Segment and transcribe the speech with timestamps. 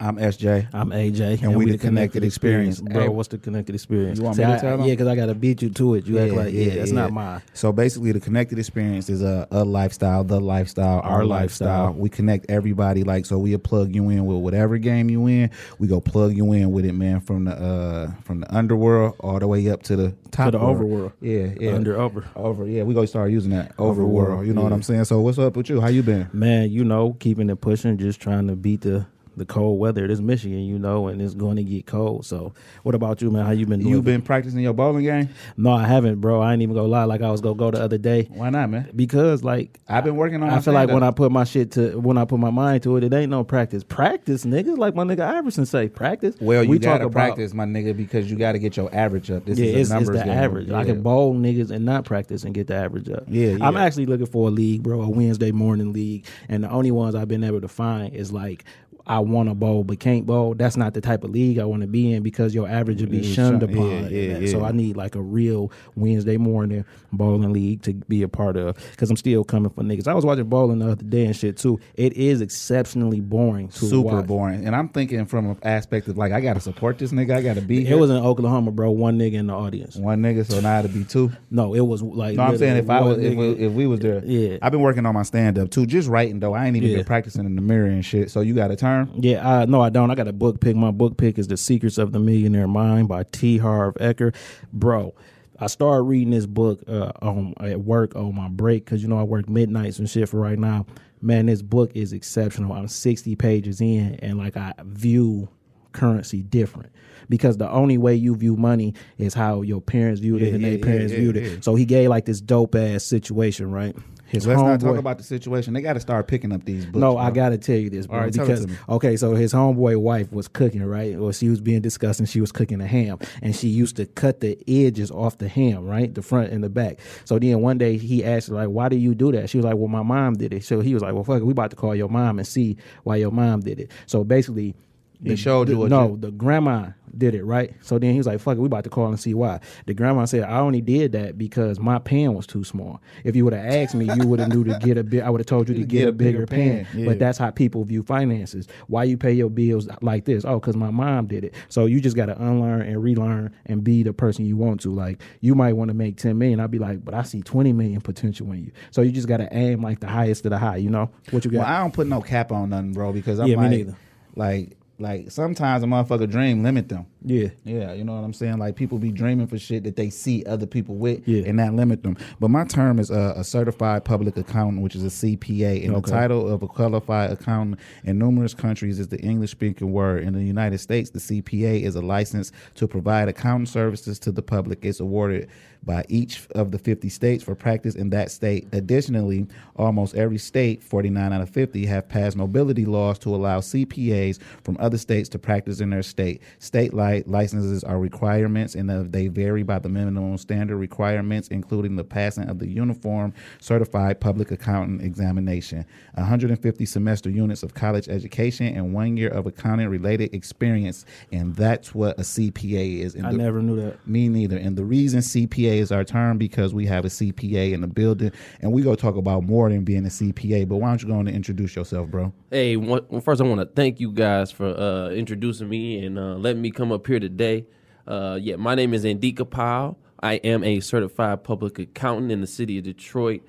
[0.00, 0.68] I'm SJ.
[0.72, 2.80] I'm AJ, And we the Connected Experience.
[2.80, 3.00] bro.
[3.02, 4.20] Hey, what's the connected experience?
[4.20, 4.80] you want See, me to tell 'em?
[4.82, 6.06] Yeah, because I gotta beat you to it.
[6.06, 7.42] You act like yeah, it's not mine.
[7.52, 11.86] So basically, the connected experience is a, a lifestyle, the lifestyle, our, Our lifestyle.
[11.86, 12.00] lifestyle.
[12.00, 13.02] We connect everybody.
[13.02, 15.50] Like so, we'll plug you in with whatever game you in.
[15.80, 17.18] We go plug you in with it, man.
[17.18, 20.76] From the uh from the underworld all the way up to the top the world.
[20.78, 21.12] overworld.
[21.20, 21.74] Yeah, yeah.
[21.74, 22.24] Under over.
[22.36, 22.68] over.
[22.68, 24.28] Yeah, we gonna start using that overworld.
[24.28, 24.72] Overworld, You know what.
[24.72, 25.06] I'm saying?
[25.06, 25.80] So what's up with you?
[25.80, 26.30] How you been?
[26.32, 29.06] Man, you know, keeping it pushing, just trying to beat the
[29.38, 30.04] the cold weather.
[30.04, 32.26] It is Michigan, you know, and it's going to get cold.
[32.26, 32.52] So,
[32.82, 33.46] what about you, man?
[33.46, 33.92] How you been doing?
[33.92, 35.28] You been practicing your bowling game?
[35.56, 36.40] No, I haven't, bro.
[36.40, 37.04] I ain't even gonna lie.
[37.04, 38.90] Like I was gonna go the other day Why not, man?
[38.94, 40.50] because, like, I've been working on.
[40.50, 42.96] I feel like when I put my shit to when I put my mind to
[42.96, 43.82] it, it ain't no practice.
[43.84, 44.76] Practice, nigga.
[44.76, 46.34] Like my nigga Iverson say, practice.
[46.40, 49.30] Well, you we gotta talk about- practice, my nigga, because you gotta get your average
[49.30, 49.44] up.
[49.44, 50.28] This yeah, is a it's, it's the game.
[50.36, 50.70] average.
[50.70, 53.24] I can bowl niggas and not practice and get the average up.
[53.28, 56.90] Yeah, I'm actually looking for a league, bro, a Wednesday morning league, and the only
[56.90, 58.64] ones I've been able to find is like.
[59.08, 60.54] I want to bowl but can't bowl.
[60.54, 63.10] That's not the type of league I want to be in because your average would
[63.10, 63.90] be shunned upon.
[64.10, 64.48] yeah, in yeah.
[64.50, 64.64] So.
[64.64, 69.10] I need like a real Wednesday morning bowling league to be a part of because
[69.10, 70.06] I'm still coming for niggas.
[70.06, 71.80] I was watching bowling the other day and shit too.
[71.94, 74.26] It is exceptionally boring to super watch.
[74.26, 74.66] boring.
[74.66, 77.34] And I'm thinking from an aspect of like I gotta support this nigga.
[77.36, 77.96] I gotta be It here.
[77.96, 78.90] was in Oklahoma, bro.
[78.90, 79.96] One nigga in the audience.
[79.96, 81.30] one nigga, so now it'll be two.
[81.50, 82.36] No, it was like.
[82.36, 84.58] No, I'm saying if I was if we, if we was there, Yeah.
[84.60, 86.52] I've been working on my stand up too, just writing though.
[86.52, 86.96] I ain't even Yeah.
[86.96, 88.30] been practicing in the mirror and shit.
[88.30, 88.76] So you got a
[89.06, 89.20] term?
[89.20, 90.10] Yeah, I, no, I don't.
[90.10, 90.76] I got a book pick.
[90.76, 93.58] My book pick is The Secrets of the Millionaire Mind by T.
[93.58, 94.34] Harv Eker.
[94.72, 95.14] Bro,
[95.58, 99.18] I started reading this book uh, on at work on my break because you know
[99.18, 100.86] I work midnights and shit for right now.
[101.20, 102.72] Man, this book is exceptional.
[102.72, 105.48] I'm 60 pages in, and like I view
[105.92, 106.90] currency different
[107.28, 110.62] because the only way you view money is how your parents viewed it Yeah, and
[110.62, 111.64] yeah, their parents yeah, viewed it.
[111.64, 113.94] So he gave like this dope ass situation, right?
[114.28, 115.72] His Let's not talk about the situation.
[115.72, 116.98] They got to start picking up these books.
[116.98, 118.18] no, I gotta tell you this, bro.
[118.18, 121.16] All right, tell it because to okay, so his homeboy wife was cooking, right?
[121.16, 122.26] Or she was being disgusting.
[122.26, 125.86] She was cooking a ham, and she used to cut the edges off the ham,
[125.86, 127.00] right, the front and the back.
[127.24, 129.64] So then one day he asked her, like, "Why do you do that?" She was
[129.64, 131.70] like, "Well, my mom did it." So he was like, "Well, fuck it, we about
[131.70, 134.74] to call your mom and see why your mom did it." So basically.
[135.22, 137.74] He showed you what no, the grandma did it right.
[137.80, 139.94] So then he was like, "Fuck it, we about to call and see why." The
[139.94, 143.00] grandma said, "I only did that because my pan was too small.
[143.24, 145.24] If you would have asked me, you would have knew to get a bit.
[145.24, 146.86] I would have told you to get, a bigger, pan.
[146.94, 147.06] Yeah.
[147.06, 148.68] But that's how people view finances.
[148.86, 150.44] Why you pay your bills like this?
[150.44, 151.54] Oh, because my mom did it.
[151.68, 154.94] So you just got to unlearn and relearn and be the person you want to.
[154.94, 156.60] Like you might want to make ten million.
[156.60, 158.72] I'd be like, but I see twenty million potential in you.
[158.92, 160.76] So you just got to aim like the highest of the high.
[160.76, 161.58] You know what you got?
[161.58, 163.88] Well, I don't put no cap on nothing, bro, because I'm Yeah, like,
[164.36, 167.06] like, like sometimes a motherfucker dream limit them.
[167.24, 167.48] yeah.
[167.64, 168.58] Yeah, you know what I'm saying.
[168.58, 171.44] Like people be dreaming for shit that they see other people with, Yeah.
[171.46, 172.16] and that limit them.
[172.40, 176.10] But my term is a, a certified public accountant, which is a CPA, and Okay.
[176.10, 180.24] the title of a qualified accountant in numerous countries is the English speaking word.
[180.24, 184.42] In the United States, the CPA is a license to provide accounting services to the
[184.42, 184.80] public.
[184.84, 185.48] It's awarded
[185.84, 188.66] by each of the 50 states for practice in that state.
[188.72, 189.46] Additionally,
[189.76, 194.76] almost every state, 49 out of 50, have passed mobility laws to allow CPAs from
[194.80, 196.42] other states to practice in their state.
[196.58, 201.96] State li- licenses are requirements and uh, they vary by the minimum standard requirements, including
[201.96, 208.66] the passing of the Uniform Certified Public Accountant Examination, 150 semester units of college education,
[208.76, 211.04] and one year of accounting related experience.
[211.32, 213.14] And that's what a CPA is.
[213.14, 214.06] And I the- never knew that.
[214.06, 214.56] me neither.
[214.56, 218.32] And the reason CPA is our term because we have a CPA in the building,
[218.60, 220.66] and we go talk about more than being a CPA.
[220.68, 222.32] But why don't you go and introduce yourself, bro?
[222.50, 226.34] Hey, well, first I want to thank you guys for uh, introducing me and uh,
[226.34, 227.66] letting me come up here today.
[228.06, 229.98] Uh, yeah, my name is Andika Powell.
[230.20, 233.42] I am a certified public accountant in the city of Detroit,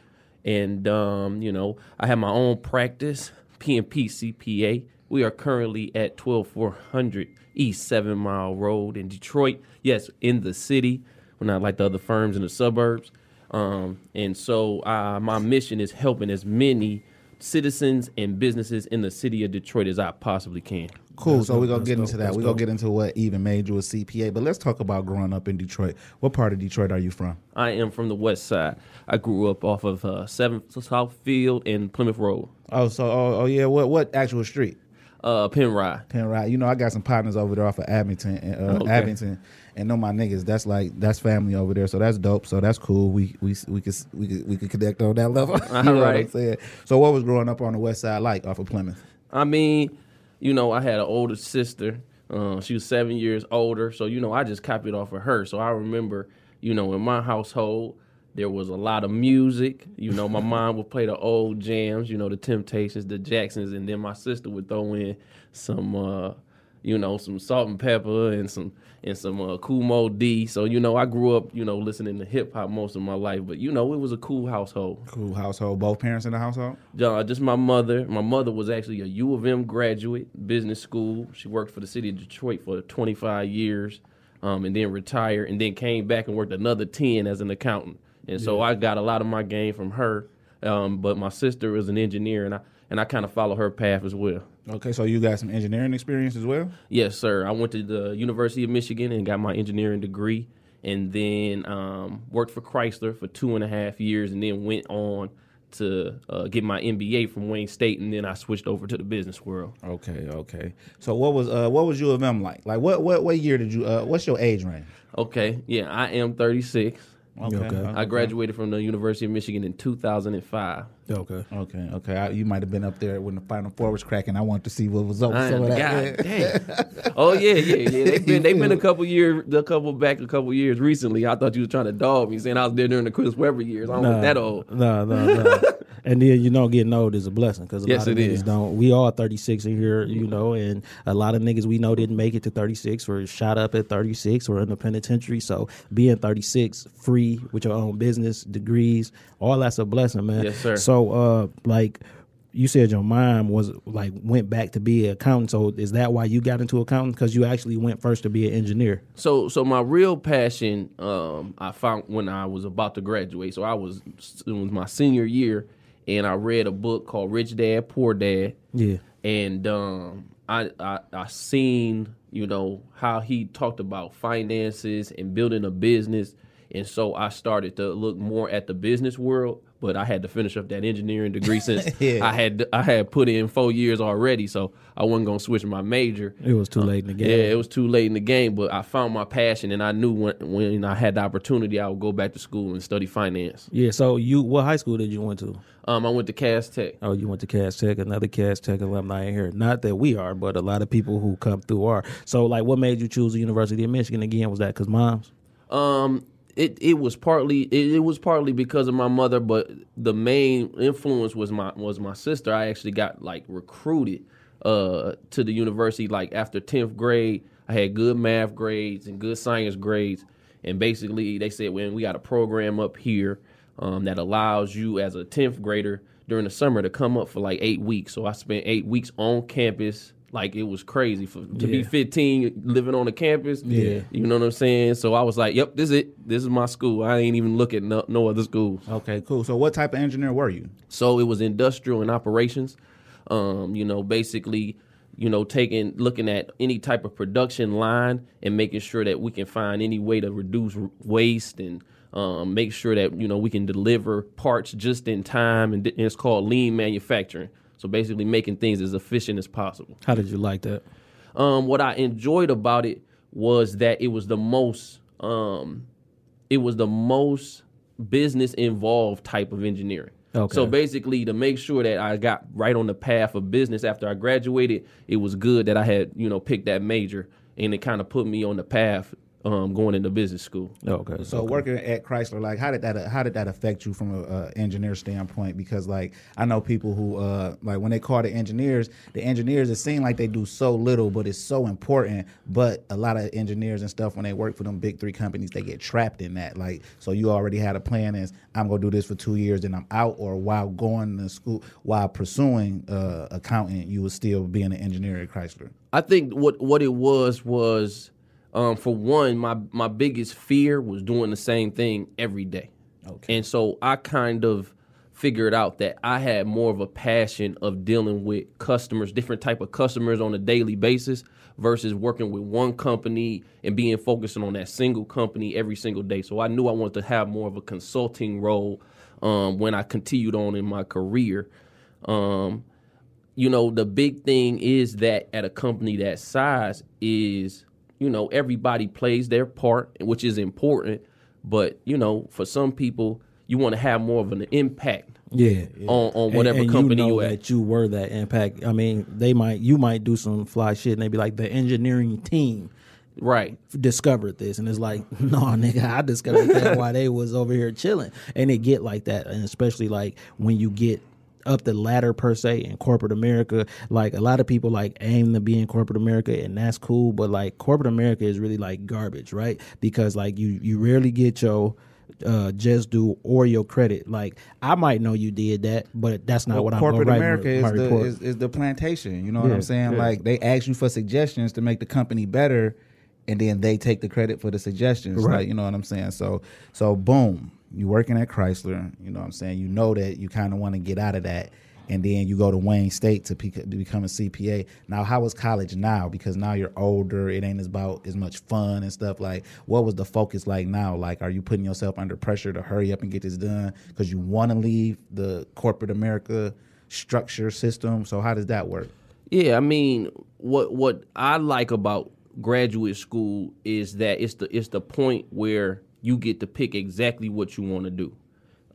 [0.46, 4.86] and um, you know I have my own practice, PNP CPA.
[5.08, 9.60] We are currently at 12400 East Seven Mile Road in Detroit.
[9.82, 11.02] Yes, in the city.
[11.40, 13.12] We're not like the other firms in the suburbs.
[13.52, 17.04] Um, and so uh, my mission is helping as many
[17.40, 20.90] citizens and businesses in the city of Detroit as I possibly can.
[21.16, 21.44] Cool.
[21.44, 22.34] so we're gonna get dope, into that.
[22.34, 24.34] We're gonna get into what even made you a CPA.
[24.34, 25.96] But let's talk about growing up in Detroit.
[26.22, 27.38] What part of Detroit are you from?
[27.58, 28.78] I am from the west side.
[29.08, 33.46] I grew up off of uh, 7th Southfield and Plymouth Road, Oh, so oh, oh
[33.46, 33.66] yeah.
[33.66, 34.78] What what actual street?
[35.22, 36.08] uh, Penrod.
[36.08, 36.50] Penrod.
[36.50, 38.90] You know, I got some partners over there off of Abington uh, Okay.
[38.90, 39.42] Abington,
[39.80, 40.46] and know my niggas.
[40.46, 41.88] That's like that's family over there.
[41.88, 42.46] So that's dope.
[42.46, 43.10] So that's cool.
[43.12, 45.60] We we we could we could, we could connect on that level.
[45.68, 46.58] you know what I'm saying?
[46.86, 49.02] So what was growing up on the west side like off of Plymouth?
[49.32, 49.98] I mean,
[50.40, 54.20] you know, I had an older sister Uh, she was seven years older, so you
[54.20, 55.46] know I just copied off of her.
[55.46, 56.30] So I remember,
[56.62, 57.98] you know, in my household
[58.36, 59.86] there was a lot of music.
[59.98, 63.74] You know, my mom would play the old jams, you know, the Temptations, the Jacksons,
[63.74, 65.18] and then my sister would throw in
[65.52, 66.34] some, uh,
[66.84, 68.72] you know, some Salt-N-Pepa and some
[69.04, 70.46] and some uh, Moe Dee.
[70.46, 73.14] So you know, I grew up, you know, listening to hip hop most of my
[73.14, 75.04] life, but you know, it was a cool household.
[75.08, 75.80] Cool household.
[75.80, 76.78] Both parents in the household.
[77.02, 78.06] Uh, just my mother.
[78.06, 81.28] My mother was actually a U of M graduate, business school.
[81.34, 84.02] She worked for the city of Detroit for 25 years,
[84.42, 88.00] um, and then retired, and then came back and worked another 10 as an accountant.
[88.28, 90.28] And so I got a lot of my game from her.
[90.62, 93.70] Um, but my sister is an engineer, and I and I kind of follow her
[93.70, 94.44] path as well.
[94.70, 96.72] Okay, so you got some engineering experience as well.
[96.90, 97.46] Yes, sir.
[97.46, 100.48] I went to the University of Michigan and got my engineering degree,
[100.84, 104.86] and then um, worked for Chrysler for two and a half years, and then went
[104.90, 105.30] on
[105.72, 109.04] to uh, get my MBA from Wayne State, and then I switched over to the
[109.04, 109.74] business world.
[109.84, 110.74] Okay, okay.
[111.00, 112.66] So what was uh what was U of M like?
[112.66, 114.86] Like what what what year did you uh what's your age range?
[115.18, 117.00] Okay, yeah, I am 36.
[117.42, 117.58] Okay.
[117.58, 117.94] Okay.
[117.96, 120.86] I graduated from the University of Michigan in 2005.
[121.10, 121.46] Okay.
[121.52, 122.18] Okay, okay.
[122.18, 124.36] I, you might have been up there when the Final Four was cracking.
[124.36, 125.32] I wanted to see what was up.
[125.32, 127.04] with I some am, of God that.
[127.04, 127.14] damn.
[127.16, 128.04] Oh yeah, yeah, yeah.
[128.12, 131.26] They've been they've been a couple years, a couple back, a couple years recently.
[131.26, 133.36] I thought you was trying to dog me, saying I was there during the Chris
[133.36, 133.90] Webber years.
[133.90, 134.70] I don't look that old.
[134.72, 135.62] No, no, no.
[136.12, 138.30] And then you know, getting old is a blessing because a Yes, lot of niggas
[138.30, 138.44] is.
[138.44, 138.76] don't.
[138.78, 142.16] We all 36 in here, you know, and a lot of niggas we know didn't
[142.16, 145.40] make it to 36 or shot up at 36 or in the penitentiary.
[145.40, 150.44] So being 36, free with your own business, degrees, all that's a blessing, man.
[150.46, 150.76] Yes, sir.
[150.76, 152.00] So, uh, like.
[152.52, 155.52] You said your mom was like went back to be an accountant.
[155.52, 157.12] So is that why you got into accounting?
[157.12, 159.04] Because you actually went first to be an engineer.
[159.14, 163.54] So so my real passion, um, I found when I was about to graduate.
[163.54, 164.02] So I was
[164.48, 165.68] it was my senior year,
[166.18, 168.56] and I read a book called Rich Dad Poor Dad.
[168.74, 168.98] Yeah.
[169.24, 175.66] and um, I, I I seen you know how he talked about finances and building
[175.66, 176.36] a business,
[176.72, 179.64] and so I started to look more at the business world.
[179.82, 182.26] But I had to finish up that engineering degree since Yeah.
[182.26, 185.82] I had I had put in four years already, so I wasn't gonna switch my
[185.82, 186.36] major.
[186.44, 187.30] It was too late in the game.
[187.30, 189.92] Yeah, it was too late in the game, but I found my passion, and I
[189.94, 193.06] knew when when I had the opportunity, I would go back to school and study
[193.06, 193.70] finance.
[193.72, 193.92] Yeah.
[193.92, 195.56] So you, what high school did you went to?
[195.88, 196.96] Um, I went to Cass Tech.
[197.02, 199.50] Oh, you went to Cass Tech, another Cass Tech alumni in here.
[199.52, 202.04] Not that we are, but a lot of people who come through are.
[202.26, 204.50] So, like, what made you choose the University of Michigan again?
[204.52, 205.32] Was that because mom's?
[205.72, 206.26] Um,
[206.60, 210.70] it it was partly it, it was partly because of my mother, but the main
[210.78, 212.54] influence was my was my sister.
[212.54, 214.26] I actually got like recruited
[214.66, 217.46] uh to the university like after tenth grade.
[217.70, 220.26] I had good math grades and good science grades,
[220.64, 223.40] and basically they said, "When we got a program up here
[223.78, 227.40] um, that allows you as a tenth grader during the summer to come up for
[227.40, 230.12] like eight weeks." So I spent eight weeks on campus.
[230.32, 233.64] Like it was crazy for to be 15 living on the campus.
[233.64, 234.02] Yeah.
[234.12, 234.96] You know what I'm saying?
[234.96, 236.28] So I was like, yep, this is it.
[236.28, 237.04] This is my school.
[237.04, 238.82] I ain't even look at no, no other schools.
[238.88, 239.44] Okay, cool.
[239.44, 240.70] So what type of engineer were you?
[240.88, 242.78] So it was industrial and operations.
[243.28, 244.78] Um, you know, basically,
[245.16, 249.32] you know, taking looking at any type of production line and making sure that we
[249.32, 251.84] can find any way to reduce r- waste and
[252.14, 255.74] um, make sure that you know we can deliver parts just in time.
[255.74, 257.50] And, and it's called lean manufacturing.
[257.80, 259.98] So basically, making things as efficient as possible.
[260.06, 260.84] How did you like that?
[261.34, 265.88] Um, what I enjoyed about it was that it was the most um,
[266.50, 267.64] it was the most
[268.10, 270.12] business involved type of engineering.
[270.36, 270.54] Okay.
[270.54, 274.10] So basically, to make sure that I got right on the path of business after
[274.10, 277.78] I graduated, it was good that I had you know picked that major, and it
[277.78, 279.16] kind of put me on the path
[279.46, 280.72] um, going into business school.
[280.86, 281.24] Okay.
[281.24, 284.24] So working at Chrysler, like how did that how did that affect you from a
[284.24, 285.56] uh, engineer standpoint?
[285.56, 289.70] Because like I know people who uh, like when they call the engineers, the engineers
[289.70, 292.28] it seems like they do so little, but it's so important.
[292.48, 295.50] But a lot of engineers and stuff when they work for them big three companies,
[295.52, 296.58] they get trapped in that.
[296.58, 299.64] Like so, you already had a plan as I'm gonna do this for two years,
[299.64, 304.44] and I'm out, or while going to school, while pursuing uh, accounting, you was still
[304.44, 305.70] being an engineer at Chrysler.
[305.94, 308.12] I think what what it was was
[308.54, 312.72] um, for one, my my biggest fear was doing the same thing every day.
[313.08, 313.38] Okay.
[313.38, 314.74] And so I kind of
[315.14, 319.60] figured out that I had more of a passion of dealing with customers, different type
[319.60, 321.24] of customers on a daily basis
[321.58, 326.22] versus working with one company and being focused on that single company every single day.
[326.22, 328.82] So I knew I wanted to have more of a consulting role
[329.22, 331.50] um, when I continued on in my career.
[332.06, 332.64] Um,
[333.36, 337.66] you know, the big thing is that at a company that size is,
[338.00, 341.02] you know, everybody plays their part, which is important.
[341.44, 345.18] But, you know, for some people, you want to have more of an impact.
[345.32, 347.30] Yeah, On- on whatever and, and company you, know you at.
[347.30, 348.66] that you were that impact.
[348.66, 351.48] I mean, they might you might do some fly shit, and they be like the
[351.48, 352.72] engineering team
[353.22, 353.58] Right.
[353.80, 357.72] discovered this, and it's like, no, nigga, I discovered that while they was over here
[357.72, 361.00] chilling, and it get like that, and especially like when you get
[361.50, 365.34] up the ladder per se in corporate America, like a lot of people like aim
[365.34, 368.86] to be in corporate America, and that's cool, but like corporate America is really like
[368.86, 369.60] garbage, right?
[369.82, 371.76] Because like you you rarely get your
[372.26, 376.48] uh just do or your credit like i might know you did that but that's
[376.48, 379.26] not what i'm corporate America is the is, is the plantation.
[379.26, 379.94] You know what I'm saying?
[379.94, 379.98] yeah.
[379.98, 382.76] Like they ask you for suggestions to make the company better,
[383.28, 385.24] and then they take the credit for the suggestions.
[385.24, 385.38] Right.
[385.38, 386.12] Like you know what I'm saying?
[386.12, 386.42] So
[386.74, 388.92] so boom, you working at Chrysler.
[389.02, 389.60] You know what I'm saying?
[389.60, 391.52] You know that you kind of want to get out of that.
[391.90, 394.68] And then you go to Wayne State to, pe- become a CPA.
[394.88, 396.08] Now, how is college now?
[396.08, 397.30] Because now you're older.
[397.30, 399.20] It ain't as about as much fun and stuff.
[399.20, 400.96] Like, what was the focus like now?
[400.96, 404.12] Like, are you putting yourself under pressure to hurry up and get this done because
[404.12, 406.54] you want to leave the corporate America
[406.90, 408.06] structure system?
[408.06, 408.90] So, how does that work?
[409.32, 412.12] Yeah, I mean, what what I like about
[412.42, 417.30] graduate school is that it's the it's the point where you get to pick exactly
[417.30, 418.16] what you want to do.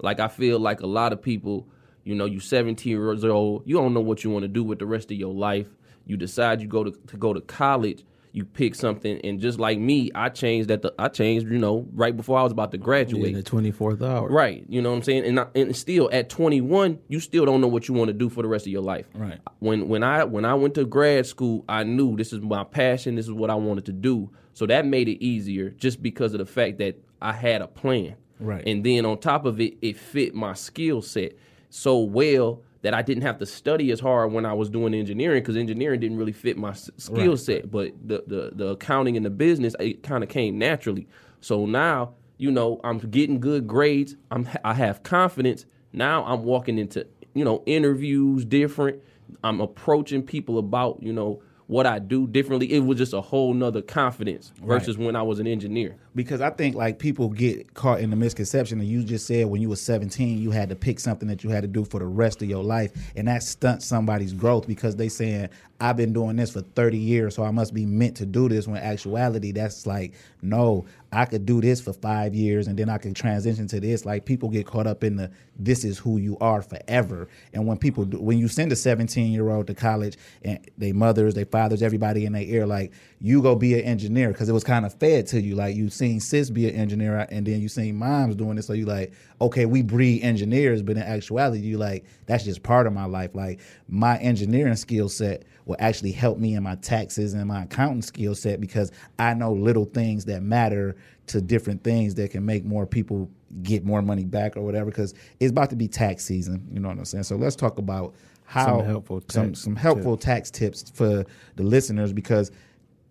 [0.01, 1.69] Like I feel like a lot of people,
[2.05, 4.79] you know, you 17 years old, you don't know what you want to do with
[4.79, 5.69] the rest of your life.
[6.07, 9.79] You decide you go to, to go to college, you pick something, and just like
[9.79, 12.79] me, I changed at the I changed, you know, right before I was about to
[12.79, 13.29] graduate.
[13.29, 14.65] in the 24th hour Right.
[14.69, 15.25] You know what I'm saying?
[15.25, 18.29] And I, and still at 21, you still don't know what you want to do
[18.29, 19.07] for the rest of your life.
[19.15, 19.39] Right.
[19.61, 23.15] When when I when I went to grad school, I knew this is my passion,
[23.15, 24.31] this is what I wanted to do.
[24.55, 28.17] So that made it easier just because of the fact that I had a plan.
[28.41, 28.67] Right.
[28.67, 31.33] And then on top of it, it fit my skill set
[31.71, 35.43] so well that I didn't have to study as hard when I was doing engineering
[35.43, 37.39] because engineering didn't really fit my skill Right.
[37.39, 37.71] set.
[37.71, 41.07] But the, the the accounting and the business it kind of came naturally.
[41.41, 44.17] So now you know I'm getting good grades.
[44.31, 45.65] I'm I have confidence.
[45.93, 49.01] Now I'm walking into you know interviews different.
[49.43, 52.73] I'm approaching people about you know what I do differently.
[52.73, 55.97] It was just a whole nother confidence versus when I was an engineer.
[56.15, 59.61] Because I think like people get caught in the misconception that you just said when
[59.61, 62.07] you were 17 you had to pick something that you had to do for the
[62.07, 65.49] rest of your life and that stunts somebody's growth because they saying
[65.81, 68.69] I've been doing this for 30 years so I must be meant to do this
[68.69, 72.99] when actuality that's like no I could do this for 5 years and then I
[72.99, 74.05] could transition to this.
[74.05, 77.79] Like people get caught up in the this is who you are forever and when
[77.79, 81.45] people do, when you send a 17 year old to college and they mothers they
[81.45, 84.85] fathers everybody in their ear like you go be an engineer because it was kind
[84.85, 87.97] of fed to you like you seen sis be an engineer and then you seen
[87.97, 92.05] moms doing it so you like okay we breed engineers but in actuality you like
[92.27, 93.35] that's just part of my life.
[93.35, 98.03] Like my engineering skill set will actually help me in my taxes and my accounting
[98.03, 100.97] skill set because i know little things that matter
[101.27, 103.31] to different things that can make more people
[103.63, 106.89] get more money back or whatever because it's about to be tax season you know
[106.89, 107.25] what i'm saying?
[107.25, 111.25] So let's talk about how Some helpful tax some helpful tax tips for
[111.57, 112.51] the listeners because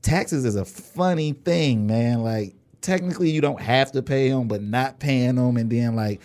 [0.03, 2.21] taxes is a funny thing, man.
[2.21, 2.53] Like
[2.83, 6.21] technically you don't have to pay them, but not paying them, and then like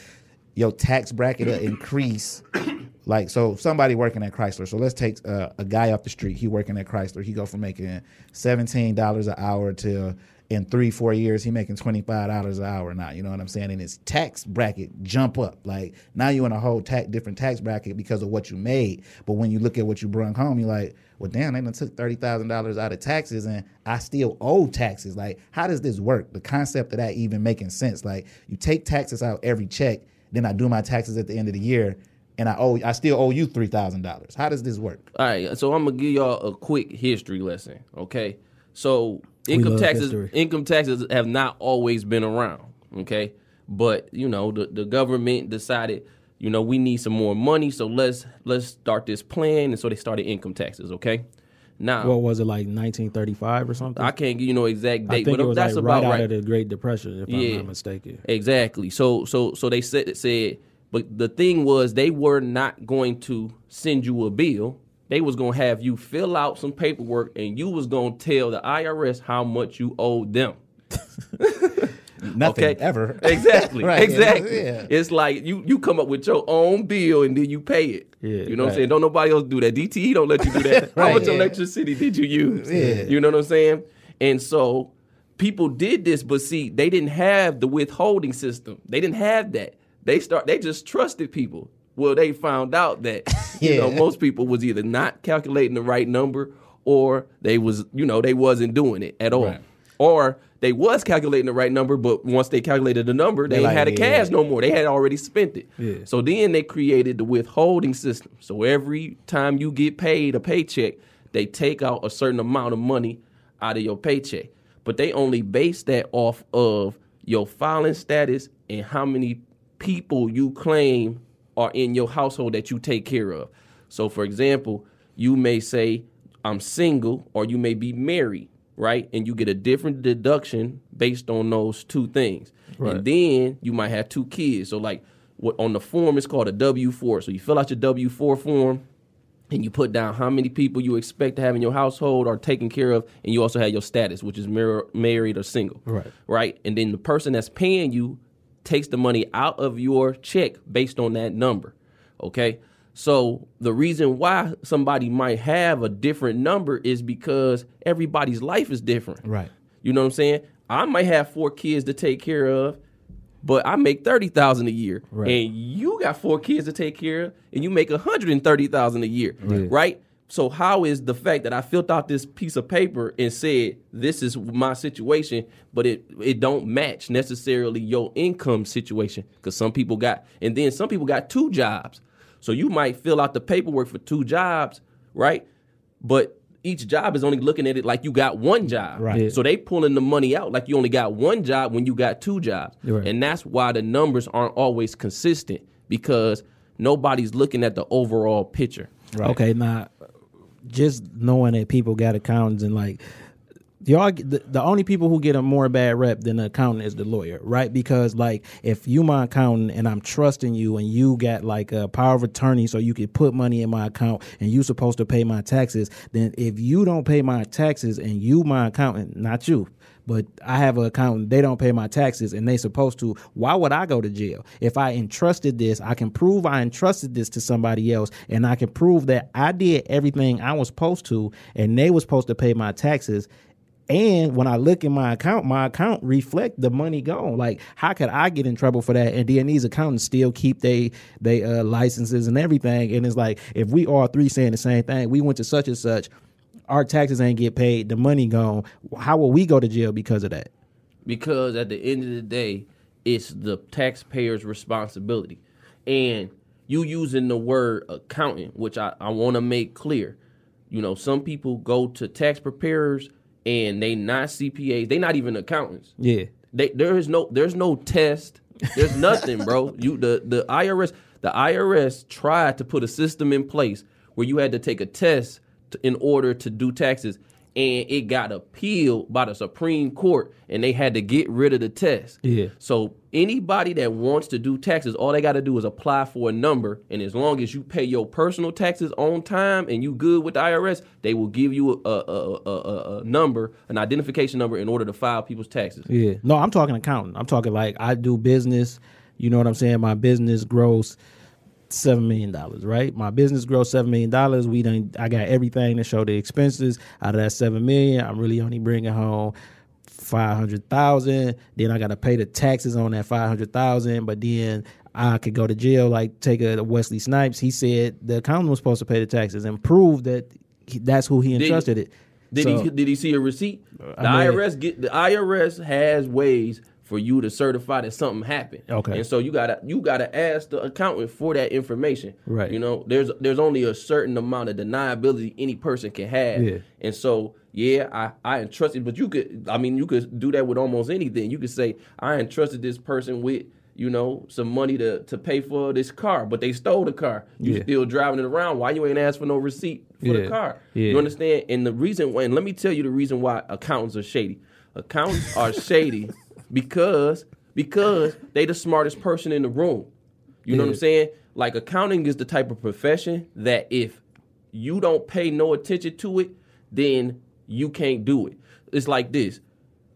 [0.54, 2.42] your tax bracket will increase.
[3.06, 4.68] Like so, somebody working at Chrysler.
[4.68, 6.36] So let's take uh, a guy off the street.
[6.36, 7.24] He working at Chrysler.
[7.24, 10.14] He go from making seventeen dollars an hour to
[10.50, 13.10] in three four years he making twenty five dollars an hour now.
[13.10, 13.70] You know what I'm saying?
[13.70, 15.58] And his tax bracket jump up.
[15.64, 19.04] Like now you in a whole tax different tax bracket because of what you made.
[19.26, 21.72] But when you look at what you brought home, you're like, well, damn, they done
[21.72, 25.16] took thirty thousand dollars out of taxes, and I still owe taxes.
[25.16, 26.32] Like, how does this work?
[26.32, 28.04] The concept of that even making sense?
[28.04, 30.00] Like, you take taxes out every check,
[30.32, 31.98] then I do my taxes at the end of the year,
[32.38, 34.34] and I owe, I still owe you three thousand dollars.
[34.34, 35.10] How does this work?
[35.18, 37.84] All right, so I'm gonna give y'all a quick history lesson.
[37.96, 38.38] Okay,
[38.72, 40.30] so income taxes, history.
[40.32, 42.62] income taxes have not always been around.
[42.96, 43.32] Okay,
[43.68, 46.06] but you know the the government decided,
[46.38, 49.88] you know, we need some more money, so let's let's start this plan, and so
[49.88, 50.90] they started income taxes.
[50.92, 51.24] Okay,
[51.78, 55.24] now what was it like 1935 or something I can't give you no exact date,
[55.26, 56.20] but that's like about right, right.
[56.22, 57.50] out of the Great Depression, if Yeah.
[57.50, 58.20] I'm not mistaken.
[58.24, 58.90] Exactly.
[58.90, 60.58] So so so they said said,
[60.90, 64.78] but the thing was they were not going to send you a bill.
[65.08, 68.60] They was gonna have you fill out some paperwork, and you was gonna tell the
[68.60, 70.54] IRS how much you owed them.
[72.20, 73.18] Nothing Okay, ever.
[73.22, 73.84] Exactly.
[73.88, 74.02] Right.
[74.02, 74.64] Exactly.
[74.64, 74.86] Yeah.
[74.90, 78.14] It's like you you come up with your own bill and then you pay it.
[78.20, 78.70] Yeah, you know what.
[78.70, 78.88] I'm saying?
[78.88, 79.74] Don't nobody else do that.
[79.74, 80.92] DTE don't let you do that.
[80.96, 81.34] How much yeah.
[81.34, 82.70] electricity did you use?
[82.70, 83.04] Yeah.
[83.04, 83.84] You know what I'm saying?
[84.20, 84.92] And so
[85.38, 88.80] people did this, but see, they didn't have the withholding system.
[88.88, 89.74] They didn't have that.
[90.02, 91.70] They start they just trusted people.
[91.98, 93.24] Well, they found out that
[93.60, 96.50] you know most people was either not calculating the right number
[96.84, 99.46] or they was you know they wasn't doing it at all.
[99.46, 99.60] Right.
[99.98, 103.62] or they was calculating the right number, but once they calculated the number, they They
[103.62, 103.96] like, had the yeah.
[104.18, 104.60] cash no more.
[104.60, 105.68] They had already spent it.
[105.78, 105.98] Yeah.
[106.04, 108.32] So then they created the withholding system.
[108.40, 110.94] So every time you get paid a paycheck,
[111.30, 113.20] they take out a certain amount of money
[113.62, 114.46] out of your paycheck.
[114.82, 119.40] But they only base that off of your filing status and how many
[119.78, 121.20] people you claim
[121.58, 123.50] are in your household that you take care of.
[123.90, 124.86] So for example,
[125.16, 126.04] you may say
[126.44, 129.08] I'm single or you may be married, right?
[129.12, 132.52] And you get a different deduction based on those two things.
[132.78, 134.70] And then you might have two kids.
[134.70, 135.04] So like
[135.36, 137.24] what on the form it's called a W4.
[137.24, 138.82] So you fill out your W4 form
[139.50, 142.36] and you put down how many people you expect to have in your household or
[142.36, 145.80] taken care of, and you also have your status, which is mar- married or single.
[145.86, 146.06] Right.
[146.26, 146.58] Right.
[146.66, 148.18] And then the person that's paying you
[148.68, 151.74] takes the money out of your check based on that number.
[152.22, 152.60] Okay.
[152.94, 158.80] So the reason why somebody might have a different number is because everybody's life is
[158.80, 159.20] different.
[159.24, 159.50] Right.
[159.82, 160.40] You know what I'm saying?
[160.68, 162.76] I might have four kids to take care of,
[163.42, 165.30] but I make thirty thousand a year, Right.
[165.30, 168.66] and you got four kids to take care of, and you make hundred and thirty
[168.66, 170.02] thousand a year, right.
[170.30, 173.78] So how is the fact that I filled out this piece of paper and said
[173.92, 179.24] this is my situation, but it it don't match necessarily your income situation?
[179.36, 182.02] Because some people got, and then some people got two jobs,
[182.40, 184.82] so you might fill out the paperwork for two jobs,
[185.14, 185.46] right?
[186.02, 189.00] But each job is only looking at it like you got one job.
[189.00, 189.22] Right.
[189.22, 189.28] Yeah.
[189.30, 192.20] So they pulling the money out like you only got one job when you got
[192.20, 192.76] two jobs.
[192.84, 193.06] Right.
[193.06, 196.42] And that's why the numbers aren't always consistent because
[196.76, 198.90] nobody's looking at the overall picture.
[199.16, 199.30] Right.
[199.30, 199.88] Okay, now
[200.68, 203.00] just knowing that people got accountants and like
[203.84, 206.96] y'all the, the only people who get a more bad rep than the accountant is
[206.96, 207.72] the lawyer right?
[207.72, 211.88] Because like if you my accountant and i'm trusting you and you got like a
[211.88, 215.06] power of attorney so you can put money in my account and you supposed to
[215.06, 219.46] pay my taxes then if you don't pay my taxes and you my accountant not
[219.48, 219.68] you
[220.08, 223.14] but I have an accountant, they don't pay my taxes and they supposed to.
[223.34, 224.44] Why would I go to jail?
[224.60, 228.56] If I entrusted this, I can prove I entrusted this to somebody else and I
[228.56, 232.34] can prove that I did everything I was supposed to and they was supposed to
[232.34, 233.28] pay my taxes.
[233.90, 237.36] And when I look in my account, my account reflect the money gone.
[237.36, 239.14] Like, how could I get in trouble for that?
[239.14, 240.90] And then these accountants still keep they
[241.20, 242.94] they uh, licenses and everything.
[242.94, 245.68] And it's like, if we all three saying the same thing, we went to such
[245.68, 246.08] and such,
[246.68, 248.64] our taxes ain't get paid, the money gone.
[248.98, 250.50] How will we go to jail because of that?
[251.08, 252.66] because at the end of the day,
[253.04, 255.40] it's the taxpayer's responsibility.
[255.86, 256.30] And
[256.66, 260.18] you using the word accountant, which I, I want to make clear.
[260.68, 263.08] You know, some people go to tax preparers
[263.46, 265.94] and they not CPAs, they not even accountants.
[265.96, 266.24] Yeah.
[266.52, 268.42] They, there is no there's no test.
[268.76, 269.74] There's nothing, bro.
[269.78, 273.82] You the the IRS the IRS tried to put a system in place
[274.14, 277.18] where you had to take a test to, in order to do taxes,
[277.56, 281.58] and it got appealed by the Supreme Court, and they had to get rid of
[281.60, 282.20] the test.
[282.22, 282.48] Yeah.
[282.58, 286.28] So anybody that wants to do taxes, all they got to do is apply for
[286.28, 289.92] a number, and as long as you pay your personal taxes on time and you
[289.92, 293.76] good with the IRS, they will give you a a, a, a, a number, an
[293.76, 295.84] identification number, in order to file people's taxes.
[295.88, 296.14] Yeah.
[296.22, 297.16] No, I'm talking accountant.
[297.16, 298.78] I'm talking like I do business.
[299.16, 299.80] You know what I'm saying?
[299.80, 300.96] My business grows
[301.70, 302.94] seven million dollars, right?
[302.96, 304.46] My business grows seven million dollars.
[304.48, 306.78] We done I got everything to show the expenses.
[307.02, 309.34] Out of that seven million, I'm really only bringing home
[309.86, 311.36] five hundred thousand.
[311.56, 314.06] Then I got to pay the taxes on that five hundred thousand.
[314.06, 315.88] But then I could go to jail.
[315.88, 317.38] Like take a Wesley Snipes.
[317.38, 320.30] He said the accountant was supposed to pay the taxes and prove that
[320.66, 321.92] he, that's who he entrusted it.
[322.32, 323.64] Did So- he did he see a receipt?
[323.80, 327.92] Uh, the I mean- IRS get the IRS has ways for you to certify that
[327.92, 328.62] something happened.
[328.70, 328.96] Okay.
[328.96, 332.14] And so you gotta you gotta ask the accountant for that information.
[332.24, 332.50] Right.
[332.50, 336.42] You know, there's there's only a certain amount of deniability any person can have.
[336.42, 336.58] Yeah.
[336.80, 340.46] And so yeah, I, I entrusted, but you could I mean you could do that
[340.46, 341.30] with almost anything.
[341.30, 343.44] You could say, I entrusted this person with
[343.76, 347.26] you know, some money to, to pay for this car, but they stole the car.
[347.38, 347.62] You Yeah.
[347.64, 348.58] still driving it around.
[348.58, 350.22] Why you ain't ask for no receipt for Yeah.
[350.22, 350.56] the car?
[350.74, 350.90] Yeah.
[350.92, 351.44] You understand?
[351.48, 354.40] And the reason why, and let me tell you the reason why accountants are shady.
[354.74, 356.10] Accountants are shady
[356.52, 359.86] because because they the smartest person in the room.
[360.44, 361.08] You know what I'm saying?
[361.34, 364.00] Like accounting is the type of profession that if
[364.50, 366.30] you don't pay no attention to it,
[366.72, 368.38] then you can't do it.
[368.72, 369.40] It's like this.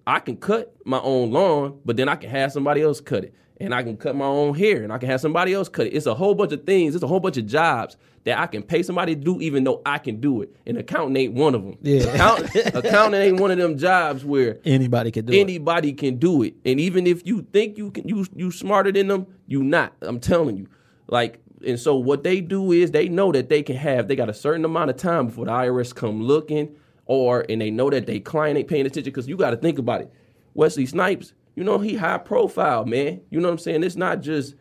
[0.07, 3.35] I can cut my own lawn, but then I can have somebody else cut it.
[3.65, 5.91] And I can cut my own hair and I can have somebody else cut it.
[5.91, 6.95] It's a whole bunch of things.
[6.95, 9.83] It's a whole bunch of jobs that I can pay somebody to do even though
[9.85, 10.55] I can do it.
[10.67, 11.77] And accounting ain't one of them.
[11.83, 12.03] Yeah.
[12.05, 15.41] Account, accountant ain't one of them jobs where Anybody can do it.
[15.41, 16.55] anybody can do it.
[16.65, 19.93] And even if you think you can you you smarter than them, you not.
[20.03, 20.69] I'm telling you.
[21.09, 24.29] Like and so what they do is they know that they can have they got
[24.29, 26.75] a certain amount of time before the IRS come looking
[27.07, 29.79] or and they know that they client ain't paying attention because you got to think
[29.79, 30.13] about it.
[30.55, 33.21] Wesley Snipes, you know he high profile man.
[33.31, 33.83] You know what I'm saying?
[33.85, 34.55] It's not just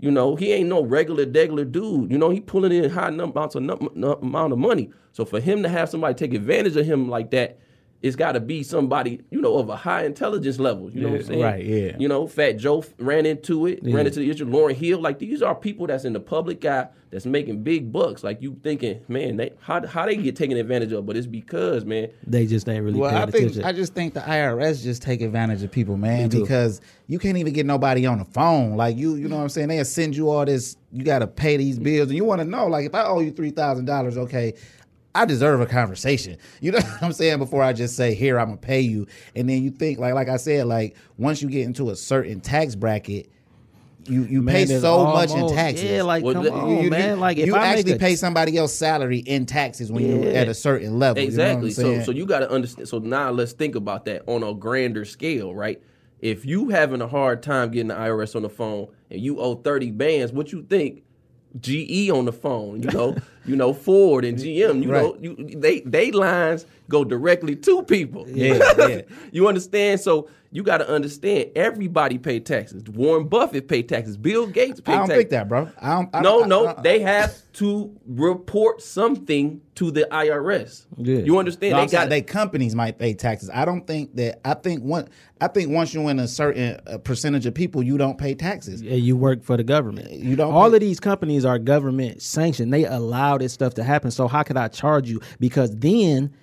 [0.00, 2.10] you know he ain't no regular degular dude.
[2.10, 4.90] You know he pulling in high amounts of num- num- amount of money.
[5.12, 7.58] So for him to have somebody take advantage of him like that.
[8.00, 10.90] It's got to be somebody, you know, of a high intelligence level.
[10.90, 11.42] You know what I'm saying?
[11.42, 11.96] right, yeah.
[11.98, 14.46] You know, Fat Joe ran into it, ran into the issue.
[14.46, 18.22] Lauryn Hill, like these are people that's in the public eye that's making big bucks.
[18.22, 21.84] Like you thinking, man, they how how they get taken advantage of, but it's because,
[21.84, 23.64] man, They just ain't really Well, paying I think attention.
[23.64, 27.52] I just think the IRS just take advantage of people, man, because you can't even
[27.52, 28.76] get nobody on the phone.
[28.76, 29.68] Like you, you know what I'm saying?
[29.68, 30.76] They'll send you all this.
[30.92, 33.20] You got to pay these bills, and you want to know, like, if I owe
[33.20, 34.54] you three thousand dollars, okay.
[35.20, 36.36] I deserve a conversation.
[36.60, 37.38] You know what I'm saying?
[37.38, 39.06] Before I just say, here, I'm gonna pay you.
[39.34, 42.40] And then you think, like, like I said, like once you get into a certain
[42.40, 43.30] tax bracket,
[44.06, 45.84] you you Man, pay there's so much in taxes.
[45.84, 47.20] Yeah, like Well, come you- on, you, you- man.
[47.20, 50.32] Like if you I actually make a, pay somebody else's salary in taxes when you're
[50.34, 51.22] at a certain level.
[51.22, 51.70] Exactly.
[51.70, 52.88] You know what I'm so so you got to understand.
[52.88, 55.82] So now let's think about that on a grander scale, right?
[56.20, 59.56] If you having a hard time getting the IRS on the phone and you owe
[59.56, 61.02] thirty bands, what you think?
[61.60, 65.80] GE on the phone, you know, you know Ford and GM, you know, you they
[65.80, 68.26] they lines go directly to people.
[68.28, 69.00] Yeah, yeah.
[69.32, 70.00] you understand?
[70.00, 72.82] So you got to understand everybody pay taxes.
[72.84, 74.16] Warren Buffett pay taxes.
[74.16, 75.16] Bill Gates pay I don't taxes.
[75.20, 75.68] think that, bro.
[75.80, 76.08] I don't.
[76.14, 80.86] I No, don't- I- no, I- they have to report something to the IRS.
[80.96, 81.18] Yeah.
[81.18, 81.72] You understand?
[81.72, 83.50] No, they got they companies might pay taxes.
[83.52, 84.40] I don't think that.
[84.44, 85.08] I think one.
[85.40, 88.82] I think once you're in a certain uh, percentage of people, you don't pay taxes.
[88.82, 90.10] Yeah, you work for the government.
[90.10, 92.72] You don't All pay- of these companies are government sanctioned.
[92.72, 94.10] They allow this stuff to happen.
[94.10, 95.20] So how could I charge you?
[95.38, 96.34] Because then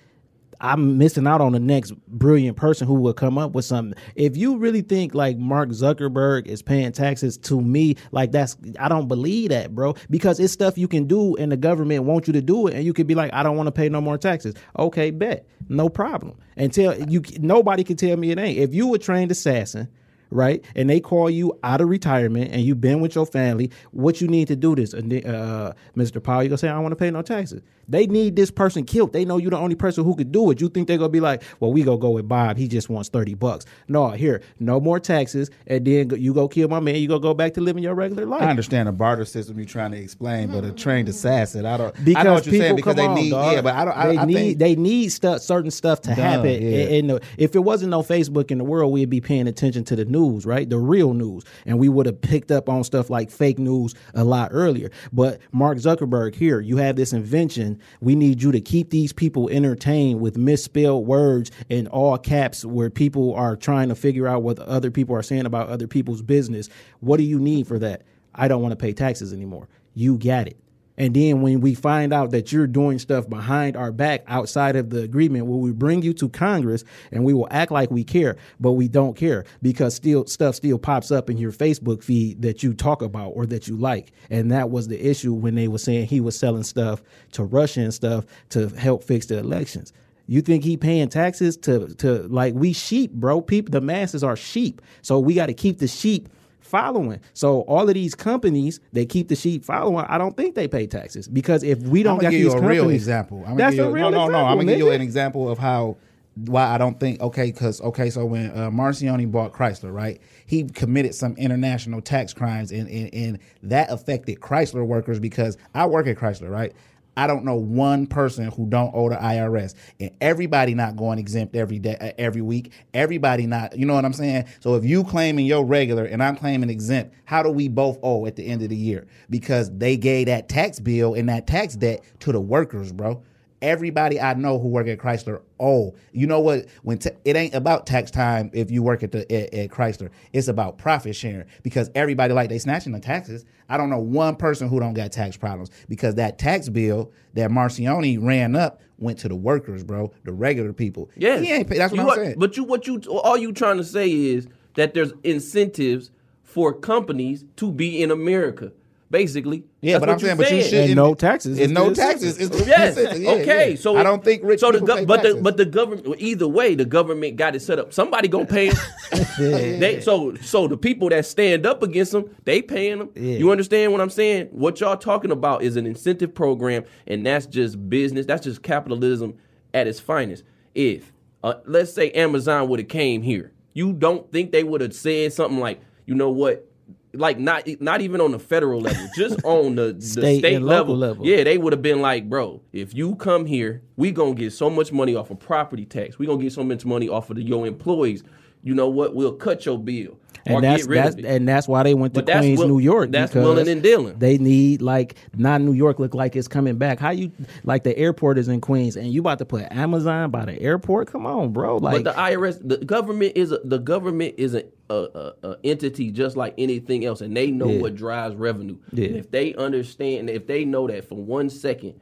[0.60, 3.98] I'm missing out on the next brilliant person who will come up with something.
[4.14, 8.88] If you really think like Mark Zuckerberg is paying taxes to me, like that's I
[8.88, 9.94] don't believe that, bro.
[10.08, 12.84] Because it's stuff you can do and the government wants you to do it, and
[12.84, 14.54] you could be like, I don't want to pay no more taxes.
[14.78, 16.38] Okay, bet, no problem.
[16.56, 18.58] Until you, nobody can tell me it ain't.
[18.58, 19.88] If you a trained assassin
[20.30, 20.64] right?
[20.74, 23.70] And they call you out of retirement and you've been with your family.
[23.92, 26.22] What you need to do this, uh, Mr.
[26.22, 27.62] Powell, you're gonna say I don't want to pay no taxes.
[27.88, 29.12] They need this person killed.
[29.12, 30.60] They know you're the only person who could do it.
[30.60, 32.56] You think they're gonna be like, well, we gonna go with Bob.
[32.56, 33.64] He just wants thirty bucks.
[33.88, 36.96] No, here, no more taxes, and then you go kill my man.
[36.96, 38.42] You gonna go back to living your regular life.
[38.42, 41.94] I understand the barter system you're trying to explain, but a trained assassin, I don't.
[42.04, 43.30] Because I know what you're people saying because they on, need.
[43.30, 43.52] dog.
[43.52, 43.96] Yeah, but I don't.
[43.96, 46.50] I, they I need think, they need stuff, certain stuff to happen.
[46.62, 46.78] yeah.
[46.78, 49.84] And- and the- if it wasn't no Facebook in the world, we'd be paying attention
[49.84, 50.68] to the news, right?
[50.68, 54.24] The real news, and we would have picked up on stuff like fake news a
[54.24, 54.90] lot earlier.
[55.12, 57.75] But Mark Zuckerberg, here you have this invention.
[58.00, 62.90] We need you to keep these people entertained with misspelled words in all caps, where
[62.90, 66.68] people are trying to figure out what other people are saying about other people's business.
[67.00, 68.02] What do you need for that?
[68.34, 69.68] I don't want to pay taxes anymore.
[69.94, 70.58] You got it.
[70.98, 74.90] And then when we find out that you're doing stuff behind our back outside of
[74.90, 78.72] the agreement, we bring you to Congress and we will act like we care, but
[78.72, 82.74] we don't care because still stuff still pops up in your Facebook feed that you
[82.74, 84.12] talk about or that you like.
[84.30, 87.80] And that was the issue when they were saying he was selling stuff to Russia
[87.80, 89.92] and stuff to help fix the elections.
[90.28, 93.40] You think he paying taxes to to like we sheep, bro?
[93.40, 94.82] People the masses are sheep.
[95.02, 96.28] So we got to keep the sheep
[96.66, 97.20] following.
[97.32, 100.86] So all of these companies that keep the sheep following, I don't think they pay
[100.86, 103.44] taxes because if we don't give you a real example.
[103.46, 104.44] I'm that's a you, real no, no, no.
[104.44, 105.96] I'm gonna give you an example of how
[106.36, 110.64] why I don't think okay, because okay, so when uh, Marchionne bought Chrysler, right, he
[110.64, 116.06] committed some international tax crimes, and, and and that affected Chrysler workers because I work
[116.06, 116.74] at Chrysler, right.
[117.16, 121.56] I don't know one person who don't owe the IRS, and everybody not going exempt
[121.56, 122.72] every day, uh, every week.
[122.92, 124.44] Everybody not, you know what I'm saying?
[124.60, 128.26] So if you claiming your regular and I'm claiming exempt, how do we both owe
[128.26, 129.06] at the end of the year?
[129.30, 133.22] Because they gave that tax bill and that tax debt to the workers, bro.
[133.62, 136.66] Everybody I know who work at Chrysler, oh, you know what?
[136.82, 140.10] When t- it ain't about tax time if you work at the at, at Chrysler,
[140.32, 143.44] it's about profit sharing because everybody like they snatching the taxes.
[143.68, 147.50] I don't know one person who don't got tax problems because that tax bill that
[147.50, 151.10] Marchionne ran up went to the workers, bro, the regular people.
[151.16, 151.78] yeah he ain't pay.
[151.78, 152.38] That's what You I'm are- saying.
[152.38, 156.10] But you, what you, all you trying to say is that there's incentives
[156.42, 158.72] for companies to be in America,
[159.10, 159.64] basically.
[159.80, 160.70] yeah, That's but what I'm you're saying, but you saying.
[160.70, 162.38] should And no taxes and no taxes.
[162.38, 162.60] incentive.
[162.62, 162.96] Is Yes.
[163.20, 163.70] Yeah, okay.
[163.70, 163.76] yeah.
[163.76, 166.16] So I don't think rich So the people gov- pay but the but the government
[166.18, 167.92] either way the government got it set up.
[167.92, 168.78] Somebody gonna pay them.
[169.38, 173.10] they so so the people that stand up against them they paying them.
[173.16, 174.48] You understand what I'm saying?
[174.50, 178.26] What y'all talking about is an incentive program, and that's just business.
[178.26, 179.34] That's just capitalism
[179.74, 180.44] at its finest.
[180.74, 181.12] If
[181.44, 185.32] uh, let's say Amazon would have came here, you don't think they would have said
[185.32, 186.68] something like, you know what?
[187.12, 190.96] Like not not even on the federal level, just on the, the State state, level.
[190.96, 191.26] level.
[191.26, 194.68] Yeah, they would have been like, bro, if you come here, we gonna get so
[194.70, 196.18] much money off of property tax.
[196.18, 198.22] We gonna get so much money off of the, your employees.
[198.62, 199.14] You know what?
[199.14, 202.58] We'll cut your bill and that's that's and that's why they went to But Queens,
[202.58, 203.10] will- New York.
[203.10, 204.18] that's willing and dealing.
[204.18, 206.98] They need like not New York look like it's coming back.
[206.98, 207.32] How you
[207.64, 211.08] like the airport is in Queens and you about to put Amazon by the airport?
[211.08, 211.76] Come on, bro.
[211.78, 215.56] Like but the IRS, the government is a, the government is a, a, a, a
[215.64, 217.80] entity just like anything else, and they know Yeah.
[217.80, 218.76] what drives revenue.
[218.92, 219.06] Yeah.
[219.08, 221.94] And if they understand, if they know that for one second,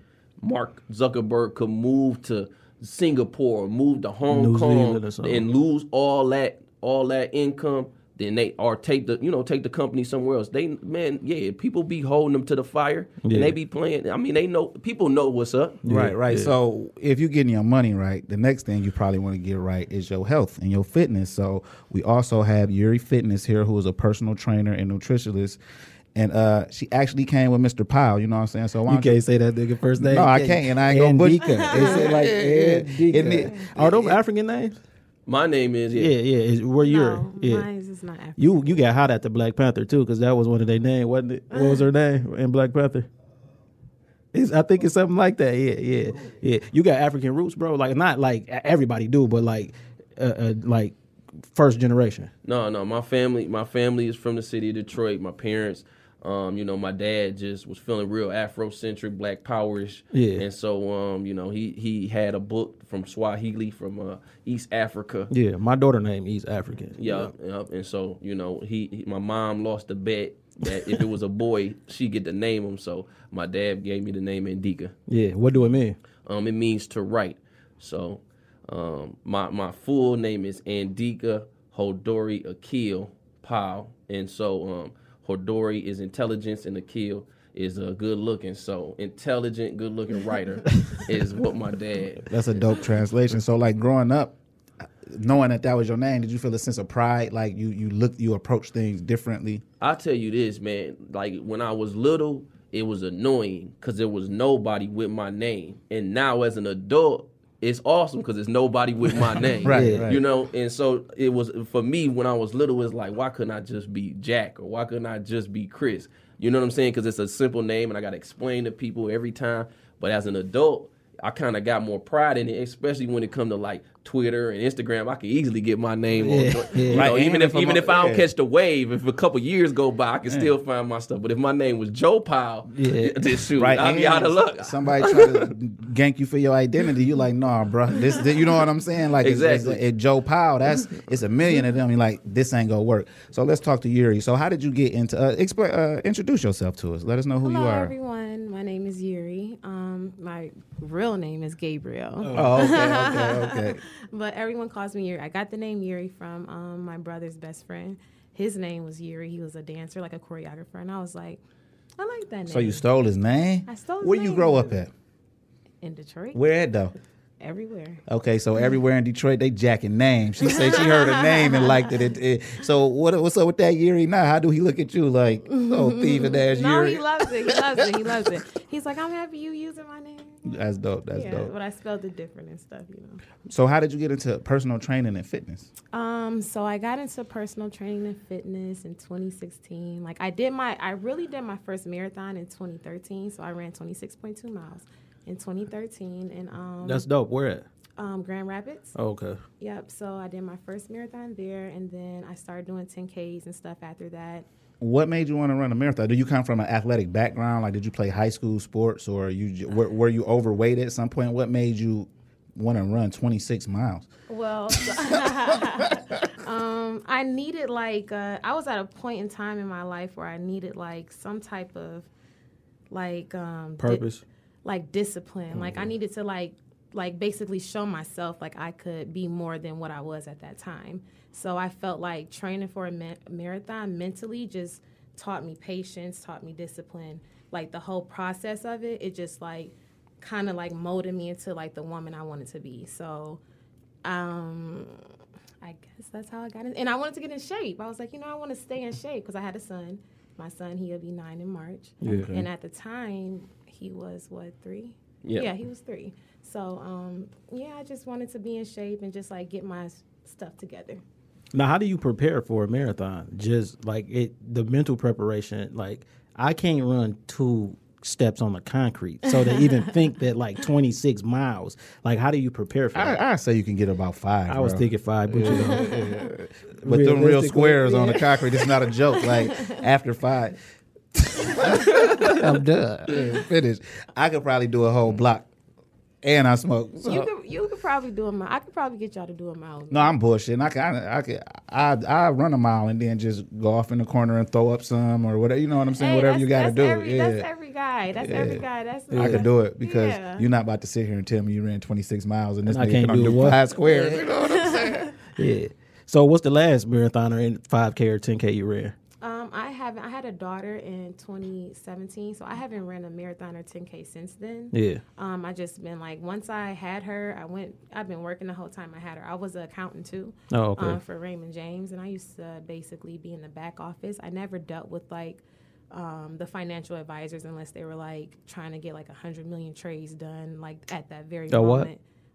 [0.42, 2.48] Mark Zuckerberg could move to
[2.82, 5.34] Singapore, or move to Hong New Kong, Zealand or something.
[5.34, 7.86] and lose all that all that income.
[8.16, 10.48] Then they or take the you know take the company somewhere else.
[10.48, 13.34] They man yeah people be holding them to the fire Yeah.
[13.34, 14.08] and they be playing.
[14.08, 15.76] I mean they know people know what's up.
[15.82, 16.38] Right, right.
[16.38, 16.44] yeah.
[16.44, 19.58] So if you're getting your money right, the next thing you probably want to get
[19.58, 21.28] right is your health and your fitness.
[21.28, 25.58] So we also have Yurie Fitness here, who is a personal trainer and nutritionist.
[26.16, 27.86] And uh, she actually came with Mr.
[27.88, 28.68] Powell, you know what I'm saying?
[28.68, 30.14] So why you don't you, can't say that nigga first name.
[30.14, 31.74] No, I can't, and I ain't gonna butcher- Andika.
[31.74, 32.28] Is it like
[33.08, 33.14] Andika?
[33.14, 34.78] Isn't Are those African names?
[35.26, 36.38] My name is Yeah, yeah.
[36.38, 37.16] Is, where you're?
[37.16, 37.58] No, yeah.
[37.58, 38.34] mine is not African.
[38.36, 40.78] You you got hot at the Black Panther too, because that was one of their
[40.78, 41.44] names, wasn't it?
[41.48, 43.06] What was her name in Black Panther?
[44.32, 45.56] It's, I think it's something like that.
[45.56, 46.10] Yeah, yeah,
[46.40, 46.58] yeah.
[46.72, 47.76] You got African roots, bro.
[47.76, 49.74] Like not like everybody do, but like
[50.18, 50.94] uh, uh, like
[51.54, 52.30] first generation.
[52.44, 52.84] No, no.
[52.84, 55.20] My family, my family is from the city of Detroit.
[55.20, 55.84] My parents,
[56.24, 60.04] um, you know, my dad just was feeling real Afrocentric, Black Powerish.
[60.10, 60.40] Yeah.
[60.40, 64.68] And so, um, you know, he he had a book from Swahili from uh, East
[64.72, 65.28] Africa.
[65.30, 66.94] Yeah, my daughter name East African.
[66.98, 67.70] Yeah, yep.
[67.70, 71.22] And so, you know, he, he my mom lost the bet that if it was
[71.22, 72.78] a boy, she get to name him.
[72.78, 74.92] So my dad gave me the name Andika.
[75.06, 75.32] yeah.
[75.32, 75.96] What do it mean?
[76.26, 77.36] Um, it means to write.
[77.78, 78.22] So,
[78.70, 81.44] um, my my full name is Andika
[81.76, 83.10] Hodori Akil
[83.42, 84.92] Powell, and so um,
[85.28, 88.54] Hodori is intelligence, and Akil is uh, good looking.
[88.54, 90.62] So, intelligent, good looking writer
[91.08, 92.28] is what my dad.
[92.30, 93.40] That's a dope translation.
[93.40, 94.36] So like growing up,
[95.18, 97.32] knowing that that was your name, did you feel a sense of pride?
[97.32, 99.62] Like you you look you approach things differently?
[99.80, 100.96] I tell you this, man.
[101.12, 105.80] Like when I was little, it was annoying because there was nobody with my name,
[105.90, 107.30] and now as an adult,
[107.68, 109.64] it's awesome because it's nobody with my name.
[109.66, 109.98] Right, Yeah.
[110.04, 110.12] right.
[110.12, 112.82] You know, and so it was for me when I was little.
[112.82, 116.08] It's like, why couldn't I just be Jack or why couldn't I just be Chris?
[116.38, 116.92] You know what I'm saying?
[116.92, 119.66] Because it's a simple name, and I got to explain to people every time.
[120.00, 120.90] But as an adult,
[121.22, 124.50] I kind of got more pride in it, especially when it come to like Twitter
[124.50, 125.10] and Instagram.
[125.10, 126.38] I can easily get my name on.
[126.38, 126.94] Yeah, You yeah.
[126.94, 128.16] know, Right, even if if I'm even a- if I don't yeah.
[128.16, 131.22] catch the wave, if a couple years go by, I can still find my stuff.
[131.22, 133.10] But if my name was Joe Powell, Yeah.
[133.16, 134.64] this shoot, Right, I'd be out of luck.
[134.64, 135.46] Somebody try to
[135.94, 137.04] gank you for your identity.
[137.04, 137.86] You're like, nah, bro.
[137.86, 139.10] This, this- you know what I'm saying?
[139.10, 139.86] Like, it's- it's- Exactly.
[139.86, 140.58] it- Joe Powell.
[140.58, 141.88] That's it's a million of them.
[141.90, 143.08] You're like, this ain't gonna work.
[143.30, 144.22] So let's talk to Yurie.
[144.22, 145.18] So how did you get into?
[145.20, 145.70] Uh, explain.
[145.70, 147.04] Uh, introduce yourself to us.
[147.04, 147.74] Let us know who Hello, you are.
[147.78, 148.50] Hi everyone.
[148.50, 149.58] My name is Yurie.
[149.64, 153.80] Um, my real name is Gabriel, Oh, okay, okay, okay.
[154.12, 155.20] But everyone calls me Yurie.
[155.20, 157.96] I got the name Yuri from um, my brother's best friend.
[158.32, 159.30] His name was Yuri.
[159.30, 161.38] He was a dancer, like a choreographer, and I was like,
[161.98, 162.46] I like that name.
[162.48, 163.64] So you stole his name?
[163.68, 164.88] I stole his Where you grow up at?
[165.82, 166.92] in Detroit, Where at though?
[167.40, 167.98] everywhere.
[168.10, 170.36] Okay, so everywhere in Detroit they jacking names.
[170.38, 172.00] She said she heard a name and liked it.
[172.00, 173.20] It- it- So what?
[173.20, 174.24] What's up with that Yuri now?
[174.24, 176.94] How do he look at you like, oh thieving ass No, Yuri?
[176.94, 177.44] he loves it.
[177.46, 177.96] He loves it.
[177.96, 178.64] He loves it.
[178.68, 180.18] He's like, I'm happy you using my name.
[180.44, 181.06] That's dope.
[181.06, 181.52] That's yeah, dope.
[181.52, 183.18] but I spelled it different and stuff, you know.
[183.48, 185.70] So how did you get into personal training and fitness?
[185.92, 190.02] Um, so I got into personal training and fitness in 2016.
[190.02, 193.30] Like I did my, I really did my first marathon in 2013.
[193.30, 194.82] So I ran 26.2 miles
[195.26, 197.30] in 2013 and um, That's dope.
[197.30, 197.64] Where at?
[197.96, 198.92] um, Grand Rapids.
[198.96, 199.36] Oh, okay.
[199.60, 199.90] Yep.
[199.90, 203.78] So I did my first marathon there, and then I started doing 10ks and stuff
[203.82, 204.44] after that.
[204.84, 206.08] What made you want to run a marathon?
[206.08, 207.62] Do you come from an athletic background?
[207.62, 211.08] Like, did you play high school sports, or you were, were you overweight at some
[211.08, 211.32] point?
[211.32, 212.06] What made you
[212.54, 214.06] want to run 26 miles?
[214.28, 214.64] Well,
[216.46, 220.10] um, I needed like uh, I was at a point in time in my life
[220.16, 222.02] where I needed like some type of
[222.90, 224.22] like um, di- Purpose.
[224.64, 225.60] like discipline.
[225.60, 226.52] Like I needed to like
[226.92, 230.58] like basically show myself like I could be more than what I was at that
[230.58, 231.00] time.
[231.34, 234.80] So I felt like training for a ma- marathon mentally just
[235.16, 237.20] taught me patience, taught me discipline.
[237.50, 239.72] Like the whole process of it, it just like
[240.20, 242.86] kind of like molded me into like the woman I wanted to be.
[242.86, 243.40] So
[244.04, 244.86] um
[245.60, 246.74] I guess that's how I got in.
[246.74, 247.80] And I wanted to get in shape.
[247.80, 249.60] I was like, you know, I want to stay in shape because I had a
[249.60, 249.98] son.
[250.36, 251.88] My son, he'll be nine in March.
[252.00, 252.24] Yeah.
[252.28, 254.94] And at the time, he was what three?
[255.24, 255.40] Yeah.
[255.40, 256.14] Yeah, he was three.
[256.42, 259.88] So um, yeah, I just wanted to be in shape and just like get my
[260.24, 260.98] stuff together.
[261.54, 263.28] Now, how do you prepare for a marathon?
[263.36, 265.70] Just like it, the mental preparation.
[265.72, 270.60] Like I can't run two steps on the concrete, so to even think that like
[270.60, 271.76] 26 miles.
[272.02, 273.20] Like, how do you prepare for that?
[273.20, 274.50] I, I say you can get about five.
[274.50, 276.46] I was thinking five, but you know,
[276.84, 278.52] but them real realistically, squares on the concrete.
[278.52, 279.24] It's not a joke.
[279.24, 279.50] Like
[279.82, 280.60] after five,
[282.42, 283.44] I'm done.
[283.44, 283.82] Finished.
[284.16, 285.46] I could probably do a whole block,
[286.24, 286.90] and I smoke.
[287.00, 288.48] So- You could you could probably do a mile.
[288.50, 289.86] I could probably get y'all to do a mile.
[289.90, 290.60] no, I'm bullshitting.
[290.62, 293.98] I can, I can, I, I run a mile and then just go off in
[293.98, 295.60] the corner and throw up some or whatever.
[295.60, 296.12] You know what I'm saying?
[296.12, 296.82] Hey, whatever you got to do.
[296.82, 297.28] Every, yeah.
[297.30, 298.12] That's every guy.
[298.12, 298.84] That's every guy.
[298.84, 300.38] That's I could do it because Yeah.
[300.38, 302.76] you're not about to sit here and tell me you ran 26 miles and this
[302.76, 303.50] And I nigga can't do do what?
[303.50, 304.12] five squares.
[304.14, 305.12] You know what I'm saying?
[305.38, 305.68] yeah.
[306.06, 308.92] So, what's the last marathon or 5K or 10K you ran?
[309.24, 310.04] Um, I haven't.
[310.04, 314.34] I had a daughter in 2017, so I haven't ran a marathon or 10k since
[314.34, 314.68] then.
[314.70, 314.98] Yeah.
[315.16, 317.74] Um, I just been like, once I had her, I went.
[317.90, 319.24] I've been working the whole time I had her.
[319.24, 320.34] I was an accountant too.
[320.52, 320.86] Oh, okay.
[320.86, 324.18] Um, for Raymond James, and I used to basically be in the back office.
[324.22, 325.38] I never dealt with like.
[325.90, 329.74] Um, the financial advisors, unless they were like trying to get like a hundred million
[329.74, 331.86] trades done, like at that very A what?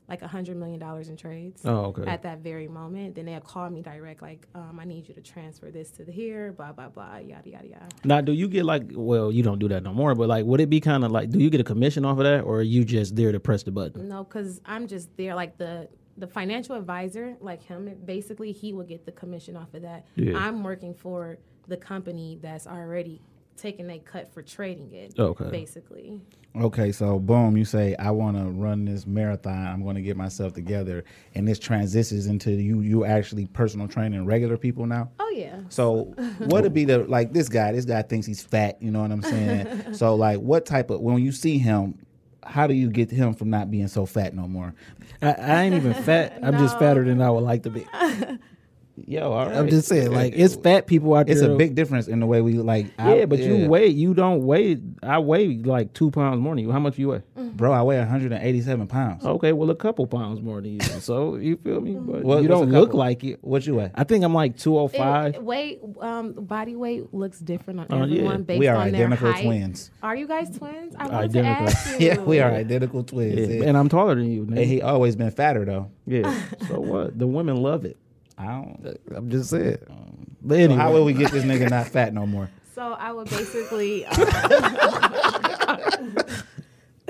[0.09, 2.03] Like a hundred million dollars in trades Oh, okay.
[2.05, 3.15] at that very moment.
[3.15, 6.11] Then they'll call me direct, like, um, I need you to transfer this to the
[6.11, 7.87] here, blah blah blah, yada yada yada.
[8.03, 10.59] Now, do you get like, well, you don't do that no more, but like, would
[10.61, 12.61] it be kind of like, do you get a commission off of that, or are
[12.63, 14.07] you just there to press the button?
[14.07, 18.83] No, because I'm just there, like the the financial advisor, like him, basically he will
[18.83, 20.05] get the commission off of that.
[20.15, 20.37] Yeah.
[20.37, 23.21] I'm working for the company that's already
[23.59, 25.17] taking a cut for trading it.
[25.19, 25.49] Okay.
[25.49, 26.21] Basically.
[26.55, 29.67] Okay, so boom, you say I want to run this marathon.
[29.67, 31.03] I'm going to get myself together,
[31.35, 32.81] and this transitions into you.
[32.81, 35.11] You actually personal training regular people now.
[35.19, 35.59] Oh yeah.
[35.69, 36.05] So
[36.39, 37.71] what would be the like this guy?
[37.71, 38.81] This guy thinks he's fat.
[38.81, 39.93] You know what I'm saying?
[39.93, 41.99] so like, what type of when you see him?
[42.41, 44.73] How do you get him from not being so fat no more?
[45.21, 46.39] I, I ain't even fat.
[46.43, 47.85] I'm just fatter than I would like to be.
[49.07, 49.55] Yo, all right.
[49.55, 51.33] I'm just saying, like, it's fat people out there.
[51.33, 51.51] it's there.
[51.51, 52.87] a big difference in the way we like.
[52.97, 53.87] Yeah, I- but you weigh.
[53.87, 54.77] You don't weigh.
[55.03, 56.71] I weigh like two pounds more than you.
[56.71, 57.21] How much you weigh?
[57.55, 57.71] bro.
[57.73, 59.25] I weigh 187 pounds.
[59.25, 60.79] Okay, well, a couple pounds more than you.
[60.99, 61.93] So you feel me?
[61.95, 63.39] But What- you don't look like it.
[63.41, 63.91] What you weigh?
[63.95, 67.97] I think I'm like two oh It- weight, um, body weight looks different on Oh,
[67.97, 68.03] yeah.
[68.03, 69.43] everyone based We are on their identical height.
[69.45, 69.91] twins.
[70.03, 70.95] Are you guys twins?
[70.97, 71.65] I wanted Identical.
[71.67, 72.07] to ask you.
[72.07, 73.39] Yeah, we are identical twins.
[73.39, 73.63] Yeah, Yeah.
[73.65, 74.43] and I'm taller than you.
[74.43, 75.87] And he always been fatter though.
[76.05, 76.33] Yeah.
[76.67, 77.17] So what?
[77.17, 77.97] The women love it.
[78.39, 78.97] I don't.
[79.15, 79.77] I'm just saying.
[80.41, 82.49] But So anyway, how will we get this nigga not fat no more?
[82.75, 84.05] So I would basically.
[84.05, 84.17] Um,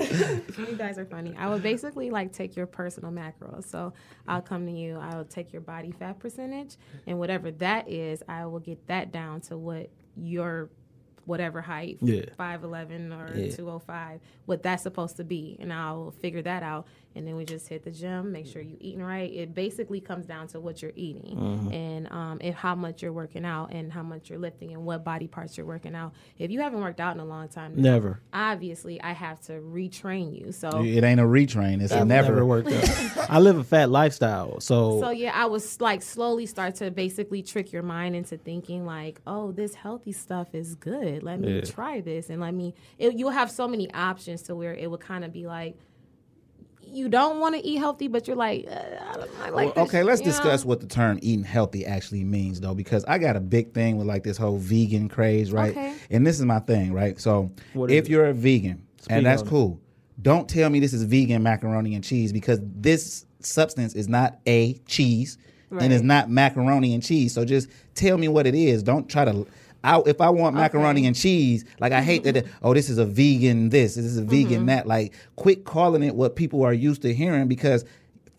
[0.00, 1.34] you guys are funny.
[1.38, 3.64] I would basically like take your personal macros.
[3.66, 3.92] So
[4.26, 4.98] I'll come to you.
[4.98, 9.42] I'll take your body fat percentage, and whatever that is, I will get that down
[9.42, 10.70] to what your
[11.26, 12.22] whatever height, Yeah.
[12.36, 13.50] five eleven or Yeah.
[13.52, 16.86] two oh five, what that's supposed to be, and I'll figure that out.
[17.16, 19.32] And then we just hit the gym, make sure you're eating right.
[19.32, 21.72] It basically comes down to what you're eating Mm-hmm.
[21.72, 25.02] and um, and how much you're working out and how much you're lifting and what
[25.04, 26.12] body parts you're working out.
[26.38, 28.20] If you haven't worked out in a long time, then never.
[28.32, 30.52] obviously I have to retrain you.
[30.52, 31.82] So It ain't a retrain.
[31.82, 32.28] It's a I've never.
[32.28, 33.28] never worked out.
[33.30, 37.42] I live a fat lifestyle, so, So yeah, I was like slowly start to basically
[37.42, 41.22] trick your mind into thinking like, oh, this healthy stuff is good.
[41.22, 41.60] Let me Yeah.
[41.62, 42.74] try this and let me.
[42.98, 45.76] It, you'll have so many options to where it would kind of be like,
[46.92, 48.74] you don't want to eat healthy, but you're like, uh,
[49.08, 49.76] I don't I like.
[49.76, 50.32] Well, this, okay, let's you know?
[50.32, 53.96] discuss what the term eating healthy actually means, though, because I got a big thing
[53.96, 55.70] with like this whole vegan craze, right?
[55.70, 55.94] Okay.
[56.10, 57.20] And this is my thing, right?
[57.20, 59.50] So if you're a vegan, Speak and that's on it.
[59.50, 59.80] cool,
[60.20, 64.74] don't tell me this is vegan macaroni and cheese because this substance is not a
[64.86, 65.38] cheese
[65.70, 67.32] and it's not macaroni and cheese.
[67.32, 68.82] So just tell me what it is.
[68.82, 69.46] Don't try to.
[69.82, 71.06] I, if I want macaroni Okay.
[71.06, 72.36] and cheese, like I hate that.
[72.36, 73.70] it- oh, this is a vegan.
[73.70, 74.30] This, this is a Mm-hmm.
[74.30, 74.86] vegan that.
[74.86, 77.84] Like, quit calling it what people are used to hearing because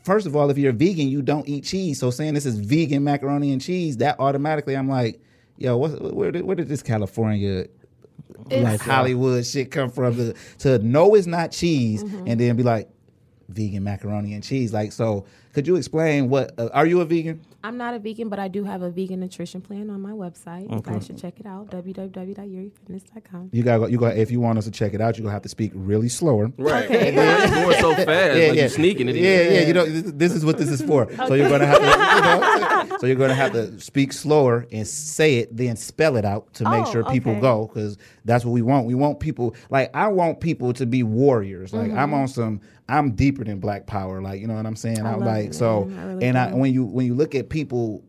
[0.04, 2.00] first of all, if you're vegan, you don't eat cheese.
[2.00, 5.20] So saying this is vegan macaroni and cheese, that automatically I'm like,
[5.58, 7.66] yo, what, where, did, where did this California
[8.50, 10.16] It's- like Hollywood shit come from?
[10.18, 12.28] To, to know it's not cheese Mm-hmm.
[12.28, 12.88] and then be like,
[13.50, 14.72] vegan macaroni and cheese.
[14.74, 16.54] Like, so could you explain what?
[16.58, 17.42] Uh, are you a vegan?
[17.64, 20.72] I'm not a vegan, but I do have a vegan nutrition plan on my website.
[20.72, 23.50] You guys should check it out, www.urifitness.com.
[23.52, 25.44] You got you got if you want us to check it out, you're gonna have
[25.44, 26.52] to speak really slower.
[26.58, 26.88] Right.
[26.90, 29.24] Going so fast, like you sneaking it in.
[29.24, 29.68] Yeah, yeah.
[29.68, 31.08] You know, this, this is what this is for.
[31.32, 34.86] So you're gonna have to, you know, so you're gonna have to speak slower and
[34.88, 37.42] say it, then spell it out to make Oh, sure people okay.
[37.42, 38.86] go because that's what we want.
[38.86, 41.74] We want people like I want people to be warriors.
[41.74, 42.14] Like I'm mm-hmm.
[42.16, 42.62] on some.
[42.92, 44.22] I'm deeper than Black Power.
[44.22, 44.98] Like you know what I'm saying.
[44.98, 45.08] Mm-hmm.
[45.08, 45.90] I I'm like it, so.
[45.98, 48.04] I really and I when you when you look at people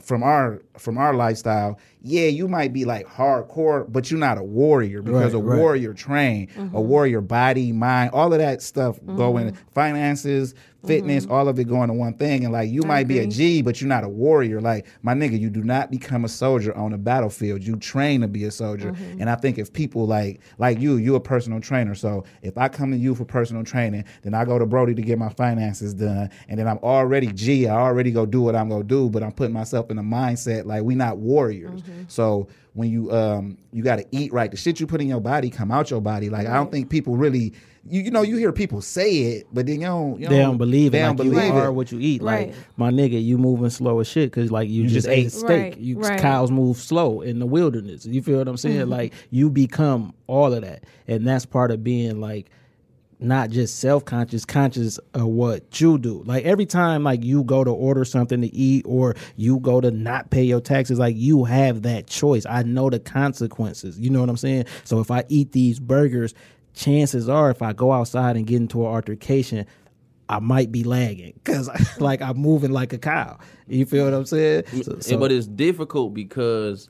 [0.00, 4.42] from our from our lifestyle, yeah, you might be like hardcore, but you're not a
[4.42, 5.58] warrior because Right, a right.
[5.58, 10.54] warrior train, a warrior body, mind, all of that stuff go in finances,
[10.86, 11.32] fitness, mm-hmm.
[11.32, 12.44] all of it going to one thing.
[12.44, 14.60] And like you might be a G, but you're not a warrior.
[14.60, 17.62] Like my nigga, you do not become a soldier on a battlefield.
[17.62, 18.92] You train to be a soldier.
[18.92, 19.20] Mm-hmm.
[19.20, 21.94] And I think if people like like you, you a personal trainer.
[21.94, 25.02] So if I come to you for personal training, then I go to Brody to
[25.02, 27.66] get my finances done, and then I'm already G.
[27.66, 30.66] I already go do what I'm gonna do, but I'm putting myself in a mindset
[30.66, 31.82] like we not warriors.
[31.82, 32.02] Mm-hmm.
[32.08, 35.20] So when you um you got to eat right, the shit you put in your
[35.20, 36.30] body come out your body.
[36.30, 37.54] Like I don't think people really.
[37.88, 40.20] You, you know you hear people say it, but then you don't.
[40.20, 40.92] You They don't believe it.
[40.92, 41.02] they it.
[41.02, 41.72] don't Like you believe are it.
[41.72, 42.22] what you eat.
[42.22, 42.48] Right.
[42.48, 45.26] Like my nigga, you moving slow as shit because like you, You just, just ate
[45.26, 45.32] ate.
[45.32, 45.48] steak.
[45.74, 46.20] Right, You right.
[46.20, 48.06] cows move slow in the wilderness.
[48.06, 48.80] You feel what I'm saying?
[48.82, 48.90] Mm-hmm.
[48.90, 52.50] Like you become all of that, and that's part of being like
[53.18, 57.70] not just self-conscious conscious of what you do like every time like you go to
[57.70, 61.80] order something to eat or you go to not pay your taxes like you have
[61.80, 65.52] that choice i know the consequences you know what i'm saying so if i eat
[65.52, 66.34] these burgers
[66.76, 69.66] chances are if i go outside and get into an altercation
[70.28, 71.68] i might be lagging because
[72.00, 75.46] like i'm moving like a cow you feel what i'm saying So- so- but it's
[75.48, 76.88] difficult because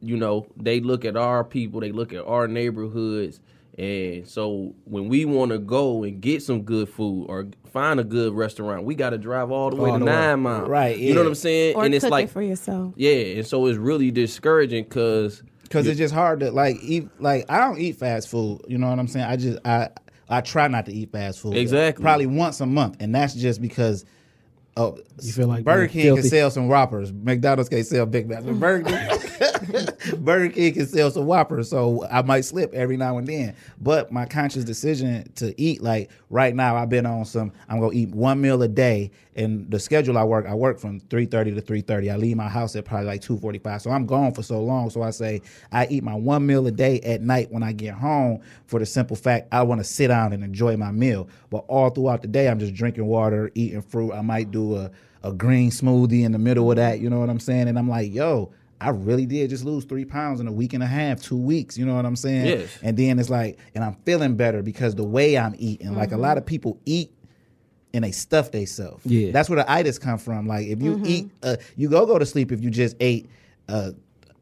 [0.00, 3.40] you know they look at our people, they look at our neighborhoods,
[3.76, 8.04] and so when we want to go and get some good food or find a
[8.04, 10.68] good restaurant, we got to drive all the way All to the nine miles.
[10.68, 11.74] Right, You know what I'm saying?
[11.74, 12.94] Or and it's like it for yourself.
[12.96, 17.08] yeah, and so it's really discouraging because because it's just hard to like eat.
[17.20, 18.62] Like I don't eat fast food.
[18.68, 19.26] You know what I'm saying?
[19.26, 19.90] I just I
[20.28, 21.56] I try not to eat fast food.
[21.56, 22.02] Exactly.
[22.02, 24.04] Probably once a month, and that's just because.
[24.76, 26.20] Oh, You feel like Burger King filthy.
[26.22, 27.12] can sell some Whoppers.
[27.12, 28.44] McDonald's can't sell Big Macs.
[28.46, 29.47] But Burger King,
[30.18, 33.54] Burger King can sell some Whoppers, so I might slip every now and then.
[33.80, 37.52] But my conscious decision to eat, like right now, I've been on some.
[37.68, 41.00] I'm gonna eat one meal a day, and the schedule I work, I work from
[41.00, 42.10] 3:30 to 3:30.
[42.10, 44.90] I leave my house at probably like 2:45, so I'm gone for so long.
[44.90, 45.42] So I say
[45.72, 48.86] I eat my one meal a day at night when I get home, for the
[48.86, 51.28] simple fact I want to sit down and enjoy my meal.
[51.50, 54.12] But all throughout the day, I'm just drinking water, eating fruit.
[54.12, 54.90] I might do a
[55.24, 57.00] a green smoothie in the middle of that.
[57.00, 57.68] You know what I'm saying?
[57.68, 58.52] And I'm like, yo.
[58.80, 61.76] I really did just lose three pounds in a week and a half, two weeks.
[61.76, 62.46] You know what I'm saying?
[62.46, 62.78] Yes.
[62.82, 65.94] And then it's like, and I'm feeling better because the way I'm eating.
[65.94, 67.10] Like a lot of people eat
[67.92, 69.04] and they stuff themselves.
[69.04, 69.32] Yeah.
[69.32, 70.46] That's where the itis come from.
[70.46, 73.28] Like if you eat, uh, you go go to sleep if you just ate
[73.68, 73.90] uh,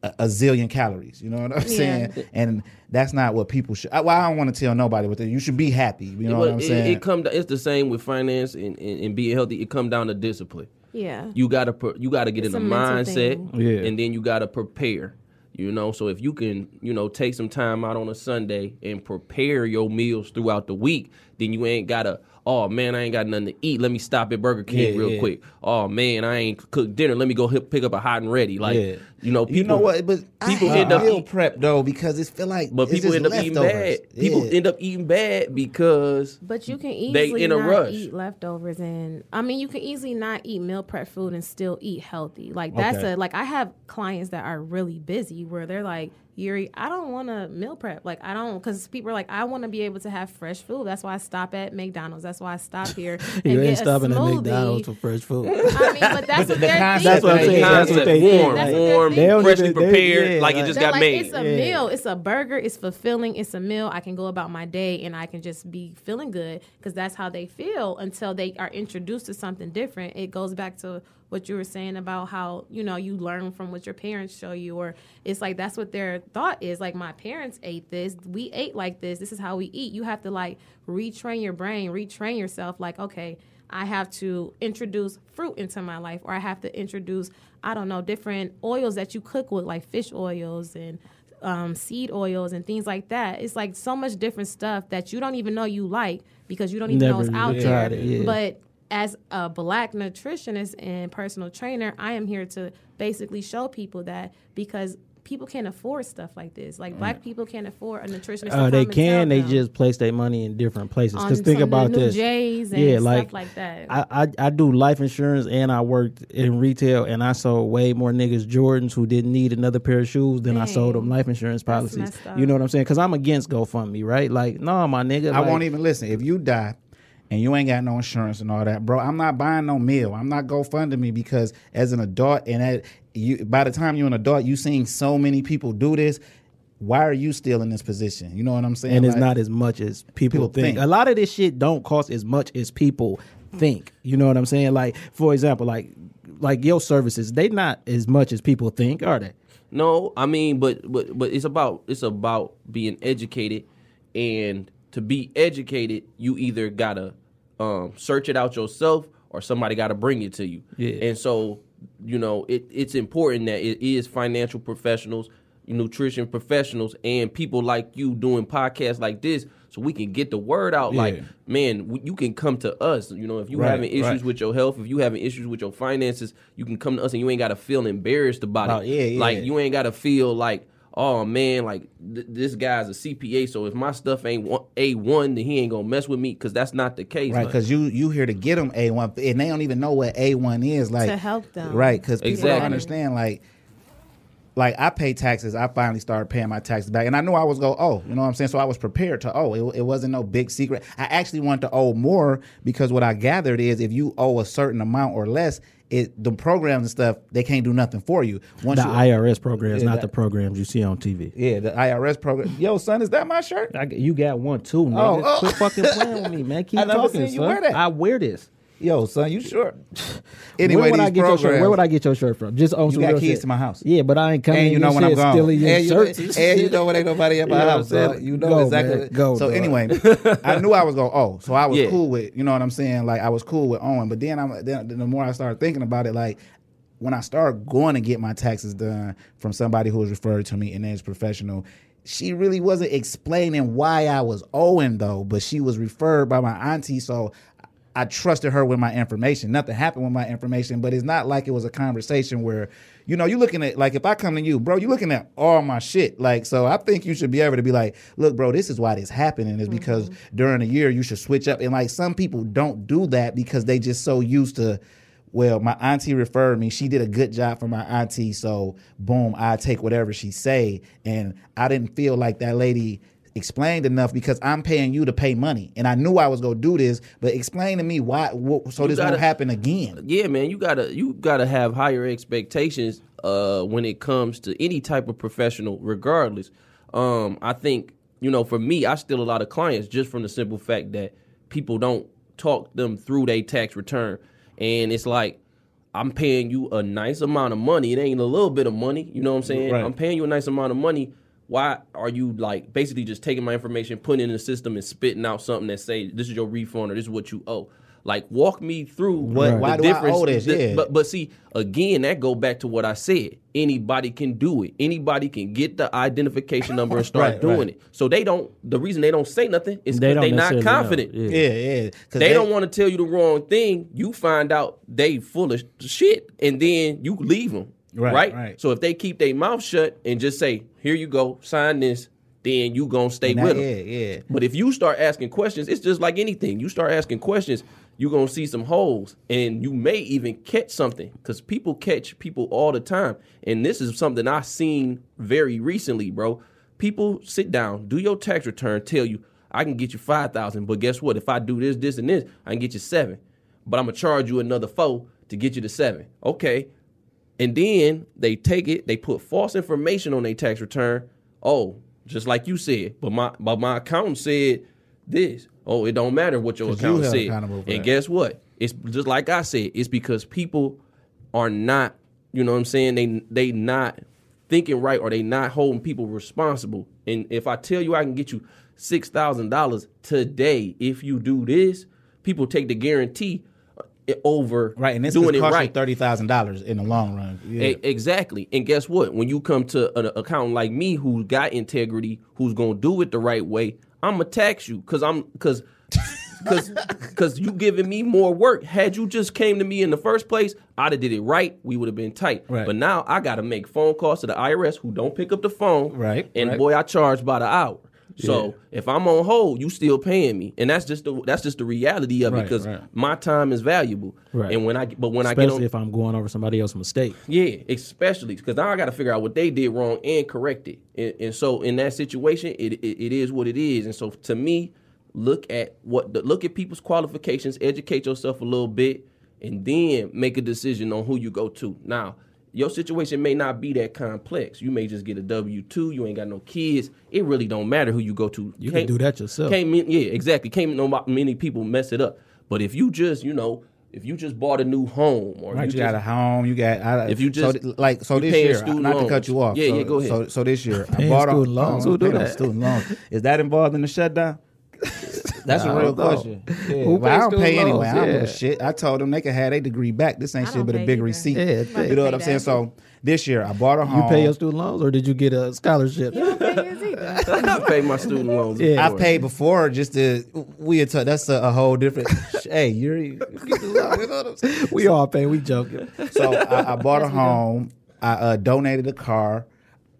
[0.03, 1.21] a, a zillion calories.
[1.21, 2.13] You know what I'm saying?
[2.33, 2.61] And
[2.91, 3.91] that's not what people should.
[3.91, 5.25] I- Well, I don't want to tell nobody what they.
[5.27, 6.05] You should be happy.
[6.05, 6.93] You know But what I'm it, saying?
[6.97, 7.25] it come.
[7.25, 9.61] It's the same with finance and, and, and being healthy.
[9.61, 10.67] It come down to discipline.
[10.97, 11.31] Yeah.
[11.33, 13.49] You gotta pre- you gotta get It's in a the mindset.
[13.53, 13.87] Yeah.
[13.87, 15.15] and then you gotta prepare.
[15.53, 18.75] You know, so if you can, you know, take some time out on a Sunday
[18.83, 22.19] and prepare your meals throughout the week, then you ain't gotta.
[22.49, 23.81] Oh man, I ain't got nothing to eat.
[23.81, 25.19] Let me stop at Burger King Yeah, real yeah.
[25.19, 25.41] quick.
[25.61, 27.13] Oh man, I ain't cooked dinner.
[27.13, 28.57] Let me go hit, pick up a hot and ready.
[28.57, 28.95] Like Yeah.
[29.21, 30.05] you know, people, you know what?
[30.05, 32.69] But people I end up meal prep though because it feel like.
[32.71, 33.99] But it's people just end up eating leftovers.
[33.99, 34.15] bad.
[34.17, 37.91] People end up eating bad because But you can They easily in a not rush.
[37.91, 41.77] eat leftovers, and I mean, you can easily not eat meal prep food and still
[41.81, 42.53] eat healthy.
[42.53, 43.11] Like that's Okay.
[43.11, 47.11] a like I have clients that are really busy where they're like, Yurie, I don't
[47.11, 48.05] want to meal prep.
[48.05, 50.61] Like I don't because people are like, I want to be able to have fresh
[50.61, 50.85] food.
[50.85, 52.21] That's why I stop at McDonald's.
[52.23, 53.17] That's why I stop here.
[53.43, 54.35] And you ain't get a stopping at smoothie.
[54.35, 55.47] McDonald's for fresh food.
[55.49, 57.03] I mean, but that's what they're concept- thinking.
[57.03, 57.59] That's what I'm Right, saying.
[57.59, 57.69] yeah.
[57.71, 58.55] That's what they warm, think.
[58.55, 59.23] That's what they're warm, thinking.
[59.23, 61.25] They don't freshly even- they- prepared, yeah, like it like- just They're got like, made.
[61.25, 61.57] It's a Yeah.
[61.57, 61.87] meal.
[61.87, 62.57] It's a burger.
[62.57, 63.35] It's fulfilling.
[63.35, 63.89] It's a meal.
[63.91, 67.15] I can go about my day and I can just be feeling good because that's
[67.15, 70.15] how they feel until they are introduced to something different.
[70.15, 73.71] It goes back to what you were saying about how you know you learn from
[73.71, 76.79] what your parents show you, or it's like that's what their thought is.
[76.79, 78.15] Like my parents ate this.
[78.25, 79.19] We ate like this.
[79.19, 79.93] This is how we eat.
[79.93, 80.57] You have to like
[80.87, 82.79] retrain your brain, retrain yourself.
[82.79, 83.37] Like okay.
[83.69, 87.89] I have to introduce fruit into my life, or I have to introduce, I don't
[87.89, 90.99] know, different oils that you cook with, like fish oils and
[91.41, 93.41] um, seed oils and things like that.
[93.41, 96.79] It's like so much different stuff that you don't even know you like because you
[96.79, 97.91] don't even know it's out there.
[97.91, 98.23] it, yeah.
[98.23, 104.03] But as a black nutritionist and personal trainer, I am here to basically show people
[104.03, 106.79] that because people can't afford stuff like this.
[106.79, 108.53] Like black people can't afford a nutritionist.
[108.53, 109.27] Uh, they can.
[109.27, 111.21] They just place their money in different places.
[111.21, 112.15] Because think some about new this.
[112.15, 113.87] J's and Yeah, stuff like, like that.
[113.89, 117.91] I, I I do life insurance and I worked in retail and I sold way
[117.91, 121.27] more niggas Jordans who didn't need another pair of shoes than I sold them life
[121.27, 122.17] insurance policies.
[122.37, 122.85] You know what I'm saying?
[122.85, 124.31] Because I'm against GoFundMe, right?
[124.31, 125.33] Like, no, my nigga.
[125.33, 126.09] I like, won't even listen.
[126.09, 126.75] If you die
[127.29, 130.13] and you ain't got no insurance and all that, bro, I'm not buying no meal.
[130.13, 134.07] I'm not GoFunding me because as an adult and at you by the time you're
[134.07, 136.19] an adult, you seen so many people do this.
[136.79, 138.37] Why are you still in this position?
[138.37, 138.97] You know what I'm saying?
[138.97, 140.65] and it's Like, not as much as people, People think.
[140.77, 140.77] think.
[140.79, 143.19] A lot of this shit don't cost as much as people
[143.55, 143.91] think.
[144.03, 144.73] You know what I'm saying?
[144.73, 145.89] Like, for example, like
[146.39, 149.31] like your services, they not as much as people think, are they?
[149.71, 153.63] No, I mean, but but but it's about it's about being educated,
[154.13, 157.13] and to be educated, you either gotta
[157.59, 160.63] um, search it out yourself or somebody gotta bring it to you.
[160.75, 161.09] Yeah.
[161.09, 161.59] And so,
[162.03, 165.29] you know, it, it's important that it is financial professionals,
[165.67, 170.37] nutrition professionals, and people like you doing podcasts like this, so we can get the
[170.39, 170.93] word out.
[170.93, 170.97] Yeah.
[170.99, 173.11] Like, man, you can come to us.
[173.11, 174.23] You know, if you Right, having issues right.
[174.23, 177.13] with your health, if you having issues with your finances, you can come to us,
[177.13, 178.87] and you ain't gotta feel embarrassed about Oh, it.
[178.87, 179.19] yeah, yeah.
[179.19, 180.67] Like, you ain't gotta feel like.
[180.99, 181.83] Oh man, like
[182.15, 185.69] th- this guy's a CPA, so if my stuff ain't a one, then he ain't
[185.69, 187.35] gonna mess with me because that's not the case.
[187.35, 189.93] Right, because you you here to get them A one, and they don't even know
[189.93, 190.89] what A one is.
[190.89, 191.71] Like To help them.
[191.75, 192.01] right?
[192.01, 192.49] Because people Exactly.
[192.51, 193.13] don't understand.
[193.13, 193.43] Like,
[194.55, 195.53] like I pay taxes.
[195.53, 197.75] I finally started paying my taxes back, and I knew I was go.
[197.77, 198.47] Oh, you know what I'm saying.
[198.47, 199.33] So I was prepared to.
[199.35, 200.83] Oh, it, it wasn't no big secret.
[200.97, 204.45] I actually wanted to owe more because what I gathered is if you owe a
[204.45, 208.41] certain amount or less, it the programs and stuff they can't do nothing for you.
[208.63, 211.31] Once The you, IRS programs, Yeah, not that- the programs you see on TV.
[211.35, 212.53] yeah, the IRS program.
[212.59, 213.75] Yo, son, is that my shirt?
[213.75, 214.99] I, you got one too, nigga.
[214.99, 215.39] Oh, oh.
[215.39, 216.63] Quit fucking playing with me, man.
[216.65, 217.47] Keep I never talking, seen you son.
[217.47, 217.75] wear that.
[217.75, 218.49] I wear this.
[218.79, 219.73] Yo, son, you sure?
[220.59, 221.61] Anyway, where would I get your shirt?
[221.61, 222.55] Where would I get your shirt from?
[222.55, 223.41] Just on You got real keys shit.
[223.41, 223.83] to my house.
[223.85, 224.61] Yeah, but I ain't coming.
[224.63, 225.33] and you know when I'm gone.
[225.33, 226.17] Stealing your and, you, shirts.
[226.37, 227.89] and you know when ain't nobody at my what house.
[227.89, 228.95] So you know Go, exactly.
[228.97, 229.09] man.
[229.09, 229.55] Go, so dog.
[229.55, 229.87] anyway,
[230.43, 231.11] I knew I was going.
[231.13, 231.91] Oh, so I was Yeah.
[231.91, 233.05] cool with you know what I'm saying.
[233.05, 235.83] Like I was cool with Owen, but then I'm then the more I started thinking
[235.83, 236.39] about it, like
[236.97, 240.57] when I started going to get my taxes done from somebody who was referred to
[240.57, 241.67] me and is professional.
[242.03, 246.73] She really wasn't explaining why I was owing though, but she was referred by my
[246.73, 247.31] auntie, so
[247.97, 249.51] I trusted her with my information.
[249.51, 252.69] Nothing happened with my information, but it's not like it was a conversation where,
[253.07, 255.31] you know, you're looking at like if I come to you, bro, you're looking at
[255.35, 256.19] all my shit.
[256.19, 258.79] Like, so I think you should be able to be like, look, bro, this is
[258.79, 260.35] why this happening is because mm-hmm.
[260.35, 261.59] during the year you should switch up.
[261.59, 264.79] And like some people don't do that because they just so used to
[265.31, 266.69] well, my auntie referred me.
[266.69, 270.81] She did a good job for my auntie, so boom, I take whatever she say.
[271.03, 273.01] And I didn't feel like that lady
[273.37, 276.55] explained enough because I'm paying you to pay money, and I knew I was gonna
[276.55, 276.99] do this.
[277.21, 280.03] But explain to me why, wh- so You this gotta- won't happen again.
[280.07, 284.81] yeah, man, you gotta you gotta have higher expectations uh, when it comes to any
[284.81, 286.51] type of professional, regardless.
[286.93, 290.23] Um, I think you know, for me, I steal a lot of clients just from
[290.23, 291.13] the simple fact that
[291.49, 292.07] people don't
[292.37, 294.17] talk them through their tax return,
[294.57, 295.39] and it's like.
[295.95, 297.91] I'm paying you a nice amount of money.
[297.93, 299.09] It ain't a little bit of money.
[299.15, 299.71] You know what I'm saying?
[299.71, 299.83] Right.
[299.83, 301.11] I'm paying you a nice amount of money.
[301.47, 304.83] Why are you like basically just taking my information, putting it in the system, and
[304.83, 307.69] spitting out something that say this is your refund or this is what you owe?
[308.03, 310.17] Like walk me through What- the why do I difference.
[310.17, 310.45] owe this?
[310.45, 310.75] The- Yeah.
[310.75, 313.37] But but see again, that go back to what I said.
[313.53, 314.73] Anybody can do it.
[314.79, 317.67] Anybody can get the identification number and start Right, doing right.
[317.69, 317.81] it.
[317.91, 318.49] So they don't.
[318.69, 320.71] The reason they don't say nothing is They because they, don't not necessarily know.
[320.71, 321.13] confident.
[321.15, 321.29] Yeah.
[321.29, 321.89] Yeah, yeah.
[322.09, 323.89] 'Cause They, don't want to tell you the wrong thing.
[323.93, 327.73] You find out they full of shit, and then you leave them.
[327.97, 328.33] Right, Right.
[328.33, 328.61] right.
[328.61, 332.09] So if they keep their mouth shut and just say, "Here you go, sign this,"
[332.43, 333.63] then you gonna stay And with them.
[333.65, 334.17] yeah, yeah.
[334.29, 336.59] But if you start asking questions, it's just like anything.
[336.59, 337.63] You start asking questions,
[337.97, 342.47] you're gonna see some holes, and you may even catch something because people catch people
[342.51, 343.15] all the time.
[343.43, 346.39] And this is something I seen very recently, bro.
[346.77, 349.19] People sit down, do your tax return, tell you
[349.51, 351.17] I can get you five thousand, but guess what?
[351.17, 353.17] If I do this, this, and this, I can get you seven.
[353.65, 356.05] But I'm gonna charge you another four to get you to seven.
[356.23, 356.67] Okay.
[357.39, 361.07] And then they take it, they put false information on their tax return.
[361.43, 364.65] Oh, just like you said, but my but my accountant said
[365.05, 365.47] this.
[365.65, 367.43] Oh, it don't matter what your you accountant held said.
[367.67, 367.83] And that.
[367.83, 368.41] guess what?
[368.57, 369.71] It's just like I said.
[369.75, 370.79] It's because people
[371.33, 371.95] are not,
[372.31, 372.95] you know what I'm saying?
[372.95, 373.99] They they not
[374.49, 376.87] thinking right or they not holding people responsible.
[377.05, 381.19] And if I tell you I can get you six thousand dollars today if you
[381.19, 381.85] do this,
[382.23, 383.43] people take the guarantee
[384.23, 385.73] over Right, and this doing it cost right.
[385.73, 387.39] thirty thousand dollars in the long run.
[387.47, 387.69] Yeah.
[387.69, 388.47] E- exactly.
[388.53, 389.13] And guess what?
[389.13, 393.11] When you come to an accountant like me who's got integrity, who's gonna do it
[393.11, 395.61] the right way, I'm gonna tax you because I'm because
[396.43, 398.63] because because you giving me more work.
[398.63, 401.57] Had you just came to me in the first place, I'd have did it right.
[401.63, 402.45] We would have been tight.
[402.47, 402.65] Right.
[402.65, 405.41] But now I got to make phone calls to the IRS who don't pick up
[405.41, 405.93] the phone.
[405.93, 406.57] Right, And right.
[406.59, 407.79] boy, I charge by the hour.
[408.17, 411.59] So if I'm on hold, you still paying me, and that's just the that's just
[411.59, 412.81] the reality of Right, it because right.
[412.93, 414.15] my time is valuable.
[414.33, 414.51] Right.
[414.53, 416.75] And when I but when I get Especially on if I'm going over somebody else's
[416.75, 417.15] mistake.
[417.27, 420.67] yeah, especially because now I got to figure out what they did wrong and correct
[420.67, 420.79] it.
[420.95, 423.85] And, and so in that situation, it, it it is what it is.
[423.85, 424.73] And so to me,
[425.13, 429.07] look at what the, look at people's qualifications, educate yourself a little bit,
[429.41, 431.77] and then make a decision on who you go to.
[431.85, 432.15] Now,
[432.57, 434.61] your situation may not be that complex.
[434.61, 435.91] You may just get a W two.
[435.91, 436.89] You ain't got no kids.
[437.11, 438.53] It really don't matter who you go to.
[438.57, 439.51] You can Can't- do that yourself.
[439.51, 440.49] Can't mean, yeah, exactly.
[440.49, 442.17] Can't no many people mess it up.
[442.49, 445.67] But if you just, you know, if you just bought a new home or Right,
[445.67, 446.45] you, you, got a home.
[446.47, 448.55] You got I, If you just- th- like so this paying year.
[448.57, 449.55] student Not to cut you off.
[449.55, 450.09] Yeah, so, yeah, go ahead.
[450.09, 451.85] So, so this year, I Paying bought a- student loans?
[451.85, 452.31] oh, Who do that?
[452.33, 452.95] Student loans.
[453.11, 454.39] Is that involved in the shutdown?
[455.47, 456.43] That's a real question.
[456.67, 456.83] Yeah.
[456.83, 457.87] Who Well, I don't pay student anyway.
[457.87, 458.13] I don't loans?
[458.13, 458.61] give a shit.
[458.61, 460.19] I told them they could have their degree back.
[460.19, 461.03] This ain't shit but a big either.
[461.03, 461.37] receipt.
[461.37, 462.39] Yeah, I'm about to you know what I'm saying?
[462.39, 462.73] So
[463.03, 464.03] this year I bought a home.
[464.03, 466.13] You pay your student loans, or did you get a scholarship?
[466.13, 467.23] You don't pay yours either.
[467.49, 468.59] I pay my student loans.
[468.59, 468.85] Yeah.
[468.85, 470.23] I've paid before just to
[470.59, 471.05] we had talked.
[471.05, 472.09] That's a, a whole different.
[472.43, 472.97] hey, you're.
[472.97, 473.25] You know
[473.89, 474.67] what I'm saying?
[474.71, 475.25] we all pay.
[475.25, 475.87] We joking.
[476.11, 477.71] So I, I bought a home.
[478.01, 479.45] I uh, donated a car.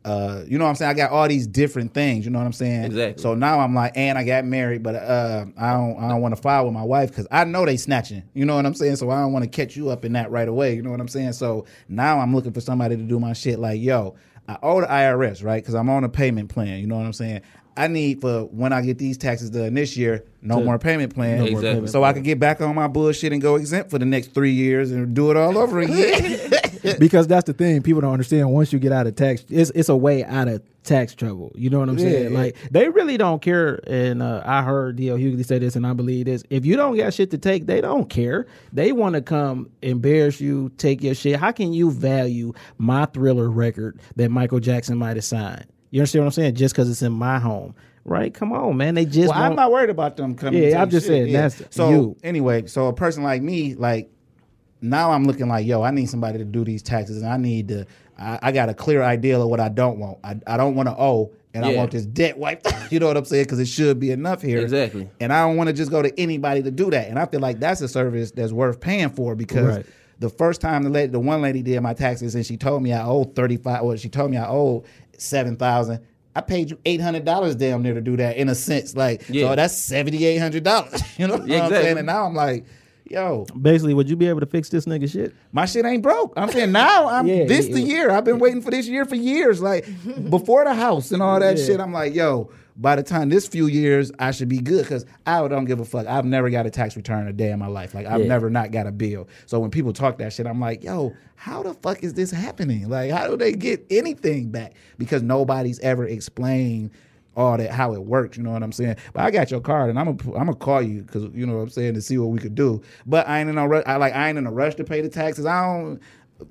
[0.08, 0.89] Uh, you know what I'm saying?
[0.91, 2.24] I got all these different things.
[2.24, 2.86] You know what I'm saying?
[2.86, 3.22] Exactly.
[3.22, 6.34] So now I'm like, and I got married, but uh, I don't, I don't want
[6.34, 8.24] to file with my wife because I know they snatching.
[8.34, 8.95] You know what I'm saying?
[8.95, 10.76] So I don't want to catch you up in that right away.
[10.76, 11.34] You know what I'm saying?
[11.34, 13.60] So now I'm looking for somebody to do my shit.
[13.60, 14.16] Like, yo,
[14.47, 16.80] I owe the IRS right because I'm on a payment plan.
[16.80, 17.41] You know what I'm saying?
[17.76, 21.14] I need for when I get these taxes done this year, no To- more payment
[21.14, 21.39] plan.
[21.39, 21.88] no Exactly.
[21.88, 24.53] So I can get back on my bullshit and go exempt for the next three
[24.53, 26.39] years and do it all over again.
[27.00, 28.52] because that's the thing people don't understand.
[28.52, 31.52] Once you get out of tax, it's it's a way out of tax trouble.
[31.54, 32.32] You know what I'm saying?
[32.32, 32.40] Yeah.
[32.40, 33.80] Like they really don't care.
[33.86, 35.18] And uh, I heard D.L.
[35.18, 36.44] Hughley say this, and I believe this.
[36.50, 38.48] If you don't got shit to take, they don't care.
[38.74, 41.40] They want to come embarrass you, take your shit.
[41.40, 45.66] How can you value my Thriller record that Michael Jackson might have signed?
[45.92, 46.56] You understand what I'm saying?
[46.56, 48.34] Just because it's in my home, right?
[48.34, 48.96] Come on, man.
[48.96, 50.64] They just Well, I'm not worried about them coming.
[50.64, 51.90] Yeah, I'm just shit, saying, that's so.
[51.90, 52.18] you.
[52.24, 54.10] Anyway, so a person like me, like
[54.82, 57.68] now, I'm looking like, yo, I need somebody to do these taxes, and I need
[57.70, 57.86] to.
[58.20, 60.20] I, I got a clear idea of what I don't want.
[60.24, 62.68] I, I don't want to owe, and I want this debt wiped.
[62.92, 63.46] you know what I'm saying?
[63.46, 64.60] Because it should be enough here.
[64.60, 65.10] Exactly.
[65.20, 67.08] And I don't want to just go to anybody to do that.
[67.10, 69.78] And I feel like that's a service that's worth paying for because.
[69.78, 69.86] Right.
[70.20, 72.92] The first time the lady, the one lady did my taxes, and she told me
[72.92, 73.84] I owed thirty five.
[73.84, 74.84] Well, she told me I owed
[75.16, 76.04] seven thousand.
[76.36, 78.96] I paid you eight hundred dollars damn near to do that in a sense.
[78.96, 79.50] Like, Yeah.
[79.50, 81.04] so that's seventy eight hundred dollars.
[81.20, 81.98] You know what Yeah, I'm saying?
[82.00, 82.66] And now I'm like,
[83.12, 85.34] yo, Basically, would you be able to fix this nigga shit?
[85.51, 86.34] my shit ain't broke.
[86.38, 87.74] I'm saying now I'm Yeah, this yeah.
[87.74, 88.12] the year.
[88.12, 89.62] I've been waiting for this year for years.
[89.62, 89.86] Like
[90.30, 91.80] before the house and all that shit.
[91.80, 95.45] I'm like, yo, by the time this few years, I should be good because I
[95.47, 96.05] don't give a fuck.
[96.05, 97.93] I've never got a tax return a day in my life.
[97.95, 99.28] Like I've never not got a bill.
[99.47, 102.88] So when people talk that shit, I'm like, yo, how the fuck is this happening?
[102.88, 104.74] Like how do they get anything back?
[104.97, 106.91] Because nobody's ever explained
[107.38, 108.36] all that how it works.
[108.36, 108.98] You know what I'm saying?
[109.14, 111.56] But I got your card, and I'm gonna I'm gonna call you because you know
[111.58, 112.82] what I'm saying to see what we could do.
[113.06, 113.84] But I ain't in no rush.
[113.86, 115.46] I like I ain't in a rush to pay the taxes.
[115.46, 116.02] I don't.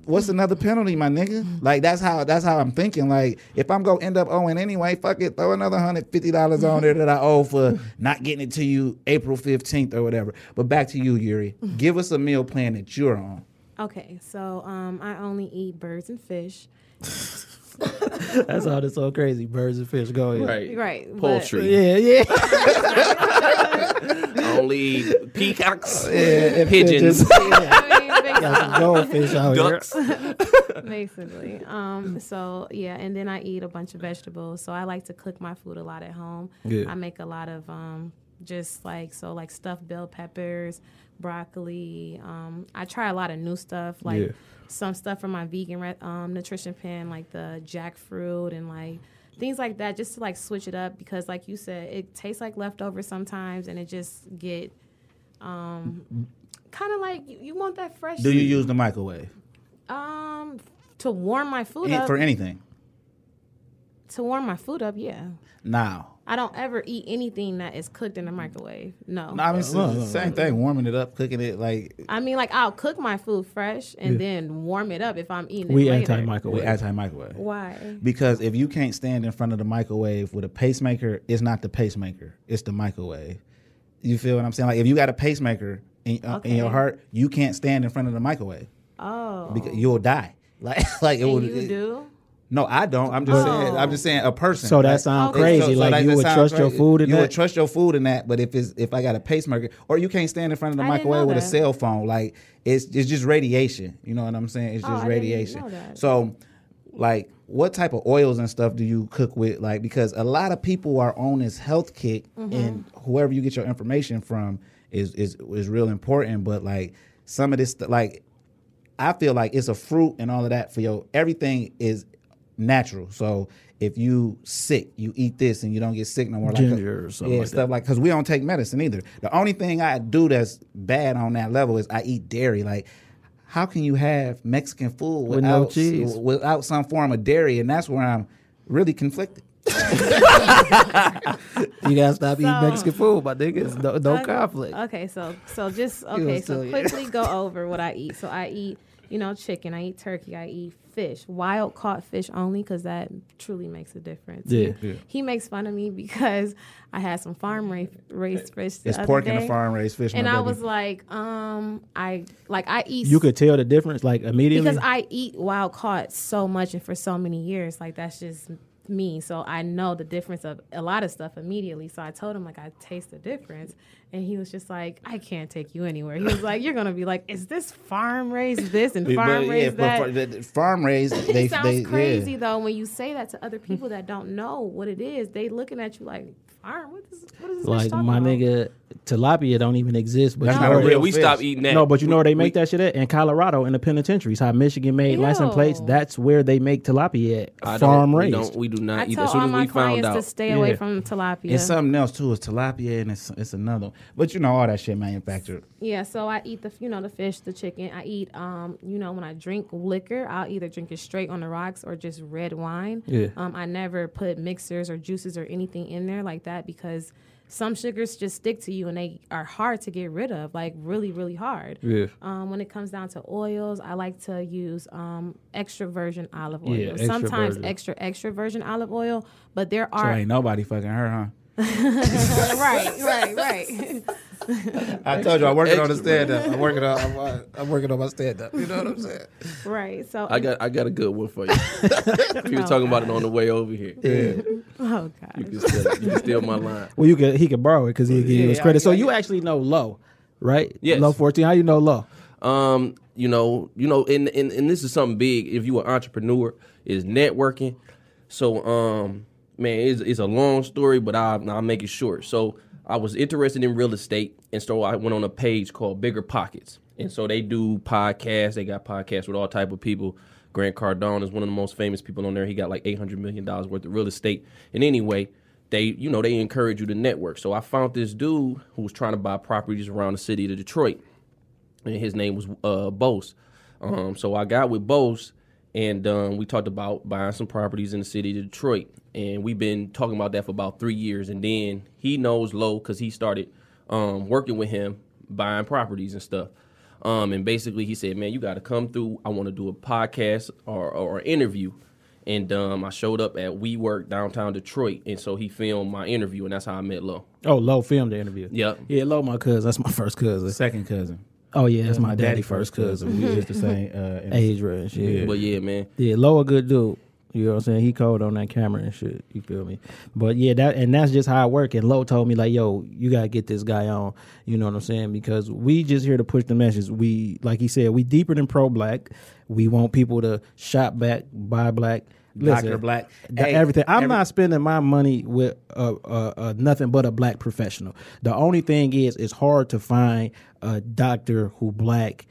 [0.03, 1.43] What's another penalty, my nigga?
[1.43, 1.65] Mm-hmm.
[1.65, 3.07] Like that's how that's how I'm thinking.
[3.07, 6.63] Like if I'm gonna end up owing anyway, fuck it, throw another hundred fifty dollars
[6.63, 7.83] on there that I owe for mm-hmm.
[7.99, 10.33] not getting it to you April fifteenth or whatever.
[10.55, 11.55] But back to you, Yurie.
[11.55, 11.77] Mm-hmm.
[11.77, 13.45] Give us a meal plan that you're on.
[13.79, 16.67] Okay, so um, I only eat birds and fish.
[18.47, 19.45] That's all that's so crazy.
[19.45, 20.11] Birds and fish.
[20.11, 20.47] Go ahead.
[20.47, 20.77] Right.
[20.77, 21.71] Right, but- Poultry.
[21.73, 22.23] Yeah, yeah.
[24.57, 25.03] Only
[25.33, 27.23] peacocks, yeah pigeons.
[27.31, 29.93] I mean, basically- Got some goldfish out Ducks.
[30.85, 31.61] basically.
[31.65, 34.61] Um, so yeah, and then I eat a bunch of vegetables.
[34.61, 36.49] So I like to cook my food a lot at home.
[36.63, 36.85] Yeah.
[36.89, 38.11] I make a lot of um,
[38.43, 40.81] just like so like stuffed bell peppers,
[41.19, 42.19] broccoli.
[42.23, 44.27] Um, I try a lot of new stuff like Yeah.
[44.67, 48.99] Some stuff from my vegan um, nutrition pan, like the jackfruit and like
[49.39, 52.41] things like that, just to like switch it up because like you said, it tastes
[52.41, 54.71] like leftovers sometimes, and it just get
[55.41, 56.27] um,
[56.71, 58.19] kind of like you, you want that fresh.
[58.19, 59.29] Do you use the microwave
[59.89, 60.59] Um,
[60.99, 62.07] to warm my food Any- up.
[62.07, 62.61] for anything?
[64.09, 65.27] to warm my food up, yeah.
[65.65, 68.93] Now, I don't ever eat anything that is cooked in the microwave.
[69.07, 69.33] No.
[69.33, 70.57] no, I mean it's No, the no, no, same thing.
[70.57, 74.13] Warming it up, cooking it like I mean, like I'll cook my food fresh and
[74.13, 74.17] Yeah.
[74.19, 76.11] then warm it up if I'm eating We it later.
[76.11, 76.63] anti with microwave.
[76.65, 77.35] anti microwave.
[77.37, 77.97] Why?
[78.03, 81.61] Because if you can't stand in front of the microwave with a pacemaker, it's not
[81.61, 83.37] the pacemaker, it's the microwave.
[84.01, 84.67] You feel what I'm saying?
[84.67, 87.89] Like if you got a pacemaker in, uh, in your heart, you can't stand in
[87.89, 88.67] front of the microwave
[88.99, 89.49] Oh.
[89.53, 90.33] because you'll die.
[90.59, 91.43] Like like it and would.
[91.43, 92.05] you it- do?
[92.49, 93.13] No, I don't.
[93.13, 93.59] I'm just Oh.
[93.61, 93.75] saying.
[93.77, 94.69] I'm just saying a person.
[94.69, 95.61] So that Like, sound crazy.
[95.61, 97.17] so- so like that- you that would sound trust your food in you that.
[97.17, 99.69] You would trust your food in that, but if it's if I got a pacemaker,
[99.89, 102.35] or you can't stand in front of the I microwave with a cell phone, like
[102.63, 103.97] it's it's just radiation.
[104.03, 104.75] You know what I'm saying?
[104.75, 105.63] It's Oh, just I didn't radiation.
[105.95, 106.35] So,
[106.93, 109.59] like, what type of oils and stuff do you cook with?
[109.59, 112.53] Like, because a lot of people are on this health kick, Mm-hmm.
[112.53, 114.59] and whoever you get your information from
[114.91, 116.45] is is is real important.
[116.45, 116.93] But like
[117.25, 118.23] some of this, like
[118.99, 122.05] I feel like it's a fruit and all of that for your everything is
[122.57, 123.09] natural.
[123.11, 123.47] So
[123.79, 126.51] if you sick, you eat this and you don't get sick no more.
[126.53, 129.01] Ginger like or something yeah, like stuff like because we don't take medicine either.
[129.21, 132.63] The only thing I do that's bad on that level is I eat dairy.
[132.63, 132.87] Like,
[133.45, 136.15] how can you have Mexican food With no without cheese.
[136.15, 137.59] without some form of dairy?
[137.59, 138.27] And that's where I'm
[138.67, 139.43] really conflicted.
[141.87, 143.81] You gotta stop eating Mexican food, my niggas.
[143.81, 144.75] No, no Uh, conflict.
[144.75, 148.15] Okay, so so just okay, so still- quickly go over what I eat.
[148.17, 148.77] So I eat,
[149.09, 149.73] you know, chicken.
[149.73, 150.35] I eat turkey.
[150.35, 154.51] I eat fish, wild caught fish only, because that truly makes a difference.
[154.51, 154.71] Yeah.
[154.81, 154.93] Yeah.
[155.05, 156.55] He makes fun of me because
[156.91, 158.79] I had some farm ra- raised fish.
[158.79, 160.13] The It's other pork day, and a farm raised fish.
[160.15, 160.45] And I baby.
[160.45, 163.05] was like, um, I like I eat.
[163.05, 164.67] You could tell the difference like immediately.
[164.67, 167.79] because I eat wild caught so much and for so many years.
[167.79, 168.49] Like that's just
[168.89, 169.19] me.
[169.21, 171.87] So I know the difference of a lot of stuff immediately.
[171.87, 173.75] So I told him like I taste the difference,
[174.13, 176.15] and he was just like, I can't take you anywhere.
[176.17, 179.43] He was like, You're gonna be like, Is this farm raised this and But, farm
[179.43, 180.31] yeah, raised but that?
[180.31, 181.13] the- farm raised.
[181.33, 182.37] They, it sounds they, crazy Yeah.
[182.37, 185.29] though when you say that to other people that don't know what it is.
[185.29, 186.33] They looking at you like
[186.71, 186.91] farm.
[186.91, 188.27] What is what is this bitch like talking my about?
[188.29, 188.69] nigga,
[189.05, 190.37] tilapia don't even exist.
[190.39, 191.21] But That's you not know a where- real we fish.
[191.21, 191.73] stopped eating that.
[191.73, 192.95] No, but you know where they make We- that shit at?
[192.95, 194.39] In Colorado, in the penitentiaries.
[194.39, 195.79] How Michigan made license plates.
[195.79, 195.85] Ew.
[195.85, 197.51] That's where they make tilapia at.
[197.63, 198.33] I don't- Farm we raised.
[198.33, 199.15] don't- We do not I eat.
[199.15, 200.75] tell As soon all as my we found clients to out, stay away Yeah.
[200.75, 201.51] from tilapia.
[201.51, 202.33] It's something else too.
[202.33, 203.91] It's tilapia and it's it's another.
[204.15, 205.63] But you know all that shit manufactured.
[205.79, 207.91] Yeah, so I eat the you know the fish, the chicken.
[207.95, 211.41] I eat um you know when I drink liquor, I'll either drink it straight on
[211.41, 213.03] the rocks or just red wine.
[213.05, 213.27] Yeah.
[213.37, 217.13] Um, I never put mixers or juices or anything in there like that because
[217.49, 220.73] some sugars just stick to you and they are hard to get rid of, like
[220.77, 221.79] really really hard.
[221.81, 222.07] Yeah.
[222.21, 226.63] Um, when it comes down to oils, I like to use um, extra virgin olive
[226.65, 226.75] oil.
[226.75, 227.65] Yeah, extra Sometimes virgin.
[227.69, 231.25] extra extra virgin olive oil, but there So are ain't nobody fucking her, huh?
[231.57, 234.03] right, right, right.
[235.05, 236.45] I told you I'm working on the Extra, stand up.
[236.47, 238.53] I'm working on I'm, I'm working on my stand up.
[238.53, 239.21] You know what I'm saying?
[239.65, 240.09] right.
[240.11, 241.51] So I got I got a good one for you.
[242.45, 243.95] we were talking about it on the way over here.
[244.79, 245.51] oh You god.
[245.51, 246.89] can steal, you can steal my line.
[246.95, 248.81] Well, you could he could borrow it because he give you his credit.
[248.81, 249.97] I- so I- you actually know low,
[250.39, 250.77] right?
[250.81, 250.99] Yes.
[250.99, 251.45] Low fourteen.
[251.45, 252.05] How you know low?
[252.43, 255.47] Um, you know, you know, and, and and this is something big.
[255.47, 256.53] If you an entrepreneur,
[256.85, 257.75] is networking.
[258.29, 259.25] So, um,
[259.57, 262.25] man, it's, it's a long story, but I'll, I'll make it short.
[262.25, 265.99] So, I was interested in real estate, and so I went on a page called
[265.99, 268.53] Bigger Pockets, and so they do podcasts.
[268.53, 270.17] They got podcasts with all type of people.
[270.53, 272.45] Grant Cardone is one of the most famous people on there.
[272.45, 274.45] He got like eight hundred million dollars worth of real estate.
[274.73, 275.27] And anyway,
[275.69, 277.39] they you know they encourage you to network.
[277.39, 280.57] So I found this dude who was trying to buy properties around the city of
[280.57, 281.01] Detroit
[281.87, 283.35] and his name was uh, Bose.
[283.81, 285.33] Um, so I got with Bose,
[285.77, 289.59] and um, we talked about buying some properties in the city of Detroit, and we've
[289.59, 291.29] been talking about that for about three years.
[291.29, 293.49] And then he knows Low because he started
[293.87, 294.99] um, working with him,
[295.29, 296.47] buying properties and stuff.
[297.03, 299.21] Um, and basically, he said, "Man, you got to come through.
[299.23, 301.73] I want to do a podcast or, or an interview."
[302.25, 306.43] And um, I showed up at WeWork downtown Detroit, and so he filmed my interview,
[306.45, 307.25] and that's how I met Low.
[307.45, 308.49] Oh, low filmed the interview.
[308.51, 308.79] Yep.
[308.87, 309.63] Yeah, low my cousin.
[309.63, 310.51] That's my first cousin.
[310.51, 311.23] Second cousin.
[311.57, 313.17] Oh yeah, that's my, daddy daddy first cousin.
[313.19, 314.95] We was just the same uh, Age range.
[314.95, 315.25] Yeah.
[315.25, 316.97] But yeah, man, Yeah, Low a good dude.
[317.33, 317.81] You know what I'm saying?
[317.81, 319.23] He cold on that camera and shit.
[319.33, 319.79] You feel me?
[320.15, 321.73] But yeah, that and that's just how it work.
[321.73, 324.13] And Low told me like, yo, you gotta get this guy on.
[324.45, 325.13] You know what I'm saying?
[325.13, 326.89] Because we just here to push the message.
[326.89, 329.09] We like he said, we deeper than pro black.
[329.49, 332.03] We want people to shop back, buy black.
[332.37, 332.77] Dr.
[332.77, 333.09] Black.
[333.35, 333.83] th- Hey, everything.
[333.87, 337.95] I'm every- not spending my money with uh, uh, uh, nothing but a black professional.
[338.21, 340.31] The only thing is, it's hard to find
[340.61, 342.25] a doctor who black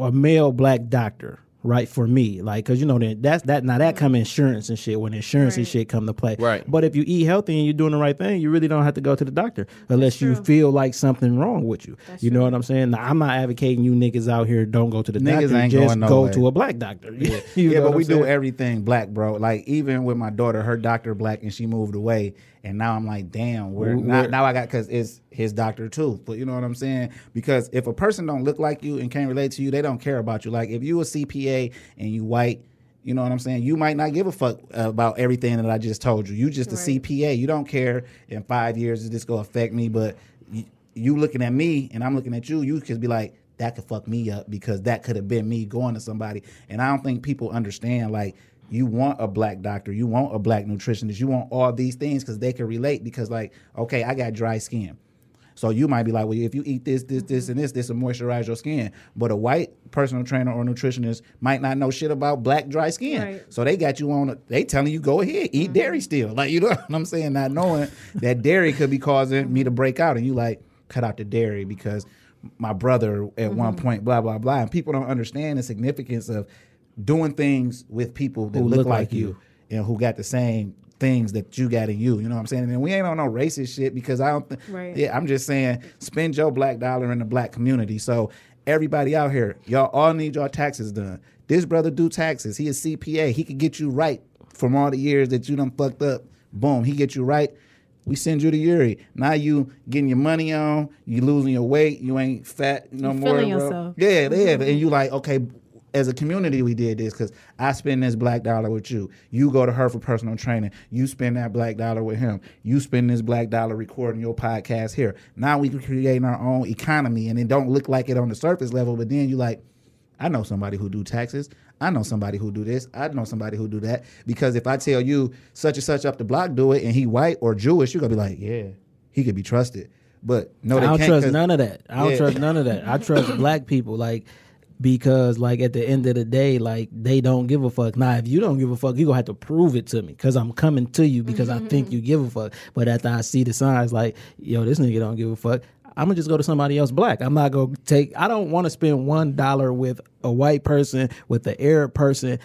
[0.00, 2.40] a male black doctor right for me.
[2.40, 5.58] Like because you know that that's that now that come insurance and shit when insurance
[5.58, 6.36] and shit come to play.
[6.38, 6.64] Right.
[6.66, 8.94] but if you eat healthy and you're doing the right thing you really don't have
[8.94, 11.98] to go to the doctor unless you feel like something wrong with you.
[12.08, 12.92] That's you know what i'm saying?
[12.92, 15.56] Now i'm not advocating you niggas out here don't go to the Niggas doctor.
[15.58, 16.32] ain't just going go nowhere.
[16.32, 17.12] to a black doctor.
[17.20, 19.34] Yeah, You know but we I'm do everything black, bro.
[19.34, 22.32] Like even with my daughter, her doctor black, and she moved away,
[22.62, 25.88] and now I'm like, damn, where Where- now, now I got because it's his doctor
[25.88, 26.20] too.
[26.24, 27.10] But you know what I'm saying?
[27.32, 29.98] Because if a person don't look like you and can't relate to you, they don't
[29.98, 30.50] care about you.
[30.50, 32.64] Like if you a CPA and you white.
[33.02, 33.62] You know what I'm saying?
[33.62, 36.34] You might not give a fuck about everything that I just told you.
[36.34, 37.38] You just a CPA.
[37.38, 39.88] You don't care in five years is this gonna affect me.
[39.88, 40.18] But
[40.52, 43.74] you, you looking at me and I'm looking at you, you could be like, that
[43.74, 46.42] could fuck me up because that could have been me going to somebody.
[46.68, 48.36] And I don't think people understand like
[48.70, 52.22] you want a black doctor, you want a black nutritionist, you want all these things
[52.22, 53.04] because they can relate.
[53.04, 54.96] Because like, okay, I got dry skin.
[55.60, 57.90] So you might be like, well, if you eat this, this, this, and this, this
[57.90, 58.92] will moisturize your skin.
[59.14, 63.22] But a white personal trainer or nutritionist might not know shit about black dry skin.
[63.22, 63.44] Right.
[63.50, 64.30] So they got you on.
[64.30, 65.72] A, they telling you go ahead, eat mm-hmm.
[65.74, 66.34] dairy still.
[66.40, 69.70] Like you know what I'm saying, not knowing that dairy could be causing me to
[69.70, 72.06] break out, and you like cut out the dairy because
[72.56, 73.84] my brother at one mm-hmm.
[73.84, 76.48] point, blah blah blah, and people don't understand the significance of
[77.04, 79.28] doing things with people that Who look, look like, like you
[79.70, 79.78] you.
[79.78, 82.18] and who got the same things that you got in you.
[82.18, 82.64] You know what I'm saying?
[82.64, 84.60] And we ain't on no racist shit because I don't think.
[84.68, 84.96] Right.
[84.96, 87.98] Yeah, I'm just saying, spend your black dollar in the black community.
[87.98, 88.30] So
[88.66, 91.20] everybody out here, y'all all need your taxes done.
[91.46, 92.56] This brother do taxes.
[92.56, 93.32] He is CPA.
[93.32, 94.22] He could get you right
[94.52, 96.22] from all the years that you done fucked up
[96.52, 97.50] Boom, he get you right.
[98.06, 98.98] We send you to Yurie.
[99.14, 100.88] Now you getting your money on.
[101.04, 102.00] You losing your weight.
[102.00, 103.28] You ain't fat no You more.
[103.38, 103.64] feeling bro.
[103.64, 103.94] yourself.
[103.98, 104.28] Yeah, yeah.
[104.28, 104.62] Mm-hmm.
[104.62, 105.38] And you like okay.
[105.92, 109.10] As a community, we did this because I spend this black dollar with you.
[109.30, 110.70] You go to her for personal training.
[110.90, 112.40] You spend that black dollar with him.
[112.62, 115.16] You spend this black dollar recording your podcast here.
[115.36, 118.34] Now we can create our own economy, and it don't look like it on the
[118.34, 118.96] surface level.
[118.96, 119.62] But then you like,
[120.20, 121.48] I know somebody who do taxes.
[121.80, 122.86] I know somebody who do this.
[122.92, 124.04] I know somebody who do that.
[124.26, 127.06] Because if I tell you such and such up the block do it, and he
[127.06, 128.64] white or Jewish, you're gonna be like, yeah,
[129.12, 129.90] he could be trusted.
[130.22, 131.08] But no, they I don't can't.
[131.08, 131.80] trust none of that.
[131.88, 132.16] I don't Yeah.
[132.18, 132.86] trust none of that.
[132.86, 134.26] I trust black people, like
[134.80, 137.96] because like at the end of the day, like they don't give a fuck.
[137.96, 140.08] Now, if you don't give a fuck, you're gonna have to prove it to me
[140.08, 141.96] because I'm coming to you because I think mm-hmm.
[141.96, 142.54] you give a fuck.
[142.74, 145.62] But after I see the signs, like yo, this nigga don't give a fuck.
[145.96, 147.20] I'm gonna just go to somebody else black.
[147.20, 148.12] I'm not gonna take.
[148.16, 152.38] I don't want to spend one dollar with a white person with the Arab person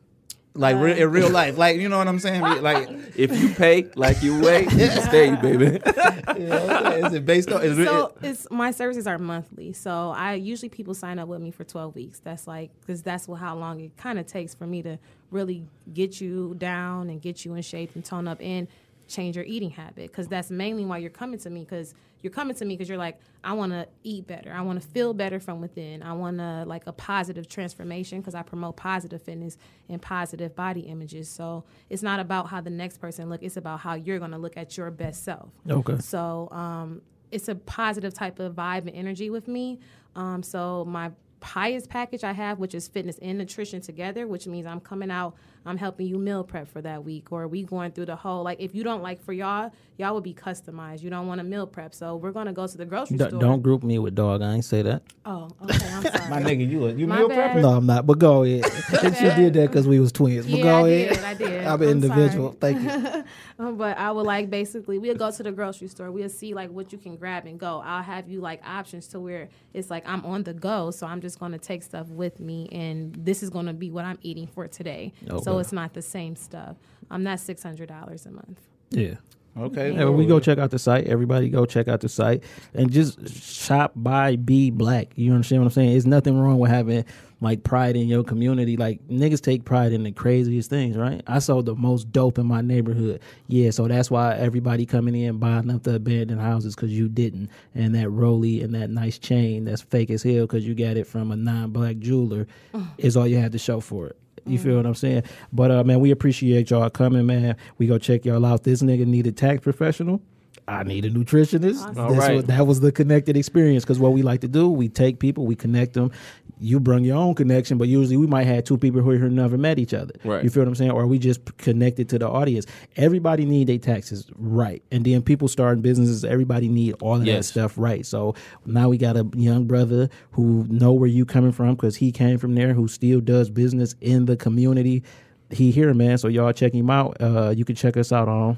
[0.58, 2.42] Like re- Uh, in real life, like you know what I'm saying?
[2.62, 5.66] Like, If you pay like you weigh, you stay, baby.
[6.38, 7.62] you know, is it based on?
[7.62, 9.74] Is it, so it's my services are monthly.
[9.74, 12.20] So I usually people sign up with me for 12 weeks.
[12.22, 14.98] That's like because that's what, how long it kind of takes for me to
[15.30, 18.70] really get you down and get you in shape and tone up and
[19.08, 20.12] change your eating habit.
[20.12, 21.62] Because that's mainly why you're coming to me.
[21.62, 24.52] Because you're coming to me because you're like, I want to eat better.
[24.52, 26.02] I want to feel better from within.
[26.02, 30.82] I want to like a positive transformation because I promote positive fitness and positive body
[30.82, 31.30] images.
[31.30, 33.44] So it's not about how the next person look.
[33.44, 35.50] It's about how you're going to look at your best self.
[35.70, 36.00] Okay.
[36.00, 39.80] So um, it's a positive type of vibe and energy with me.
[40.16, 41.12] Um, so my
[41.44, 45.36] highest package I have, which is fitness and nutrition together, which means I'm coming out,
[45.66, 48.60] I'm helping you meal prep for that week, or we going through the whole like
[48.62, 51.02] if you don't like for y'all, y'all would be customized.
[51.02, 53.40] You don't want a meal prep, so we're gonna go to the grocery D- store.
[53.40, 54.42] don't group me with dog.
[54.42, 55.02] I ain't say that.
[55.26, 55.88] Oh, okay.
[55.92, 56.30] I'm sorry.
[56.30, 57.58] my nigga, you a- you My meal bad.
[57.58, 57.62] prepper?
[57.62, 58.06] No, I'm not.
[58.06, 58.66] But go ahead.
[59.02, 60.46] she did that because we was twins.
[60.46, 61.10] But Yeah, go I ahead.
[61.16, 61.66] did, I did.
[61.68, 62.56] I'm an I'm individual.
[62.62, 62.74] sorry.
[62.76, 63.24] Thank you.
[63.58, 66.12] Um, but I would like basically we'll go to the grocery store.
[66.12, 67.82] We'll see like what you can grab and go.
[67.84, 71.22] I'll have you like options to where it's like I'm on the go, so I'm
[71.22, 74.68] just gonna take stuff with me, and this is gonna be what I'm eating for
[74.68, 75.14] today.
[75.42, 75.62] So Okay.
[75.62, 76.78] it's not the same stuff.
[77.10, 78.62] Um, that's six hundred dollars a month.
[78.90, 79.16] Yeah.
[79.58, 81.08] Okay, Yeah, we go check out the site.
[81.08, 82.44] Everybody go check out the site
[82.74, 85.14] and just shop, by be black.
[85.16, 85.92] You understand what I'm saying?
[85.92, 87.06] There's nothing wrong with having
[87.40, 88.76] like pride in your community.
[88.76, 91.22] Like niggas take pride in the craziest things, right?
[91.26, 93.22] I sold the most dope in my neighborhood.
[93.48, 97.50] Yeah, so that's why everybody coming in buying up the abandoned houses because you didn't.
[97.74, 101.08] And that Roly and that nice chain that's fake as hell because you got it
[101.08, 102.46] from a non-black jeweler
[102.98, 104.18] is all you have to show for it.
[104.46, 105.24] You feel what I'm saying?
[105.52, 107.58] But uh, man, we appreciate y'all coming, man.
[107.78, 108.64] We go check y'all out.
[108.64, 110.22] This nigga need a tax professional.
[110.68, 111.76] I need a nutritionist.
[111.84, 112.00] Awesome.
[112.00, 112.36] All This right.
[112.38, 113.84] was- that was the connected experience.
[113.84, 116.10] Because what we like to do, we take people, we connect them.
[116.60, 119.58] You bring your own connection, but usually we might have two people who who never
[119.58, 120.14] met each other.
[120.24, 120.44] Right.
[120.44, 120.92] You feel what I'm saying?
[120.92, 122.66] Or we just connected to the audience.
[122.96, 126.24] Everybody need their taxes right, and then people starting businesses.
[126.24, 128.06] Everybody need all of that stuff right.
[128.06, 128.36] So
[128.66, 132.38] now we got a young brother who know where you coming from because he came
[132.38, 135.04] from there, who still does business in the community.
[135.52, 136.18] He here, man.
[136.18, 137.18] So y'all check him out.
[137.22, 138.58] Uh, you can check us out on.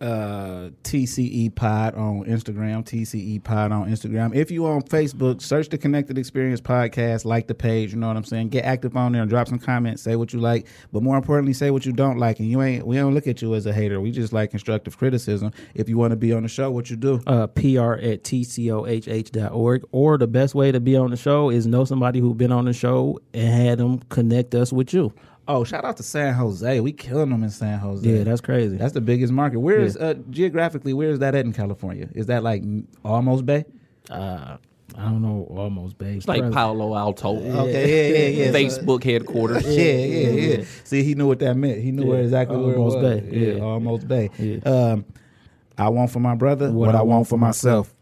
[0.00, 4.34] Uh, TCE Pod on Instagram, TCE Pod on Instagram.
[4.34, 8.16] If you on Facebook, search the Connected Experience Podcast, like the page, you know what
[8.16, 8.48] I'm saying?
[8.48, 11.52] Get active on there and drop some comments, say what you like, but more importantly,
[11.52, 12.40] say what you don't like.
[12.40, 14.00] And you ain't we don't look at you as a hater.
[14.00, 15.52] We just like constructive criticism.
[15.74, 17.20] If you want to be on the show, what you do?
[17.26, 19.84] uh, pr at tcohh.org.
[19.92, 22.64] Or the best way to be on the show is know somebody who's been on
[22.64, 25.12] the show and had them connect us with you.
[25.48, 26.80] Oh, shout out to San Jose.
[26.80, 28.08] We killing them in San Jose.
[28.08, 28.76] Yeah, that's crazy.
[28.76, 29.60] That's the biggest market.
[29.60, 30.92] Where is uh, geographically?
[30.92, 32.08] Where is that at in California?
[32.14, 32.62] Is that like
[33.04, 33.64] almost Bay?
[34.10, 34.56] uh,
[34.96, 36.18] I don't know, almost base.
[36.18, 37.36] It's like Palo Alto.
[37.36, 38.52] Okay, yeah, yeah, yeah.
[38.68, 39.66] Facebook headquarters.
[39.66, 40.28] Yeah, yeah,
[40.58, 40.64] yeah.
[40.84, 41.82] See, he knew what that meant.
[41.82, 42.08] He knew Yeah.
[42.10, 42.94] where exactly where it was.
[42.94, 43.38] Almost Bay.
[43.38, 43.62] Yeah, Yeah.
[43.62, 44.30] almost Bay.
[44.38, 44.58] Yeah.
[44.64, 45.04] Um,
[45.76, 47.92] I want for my brother what, I want for myself.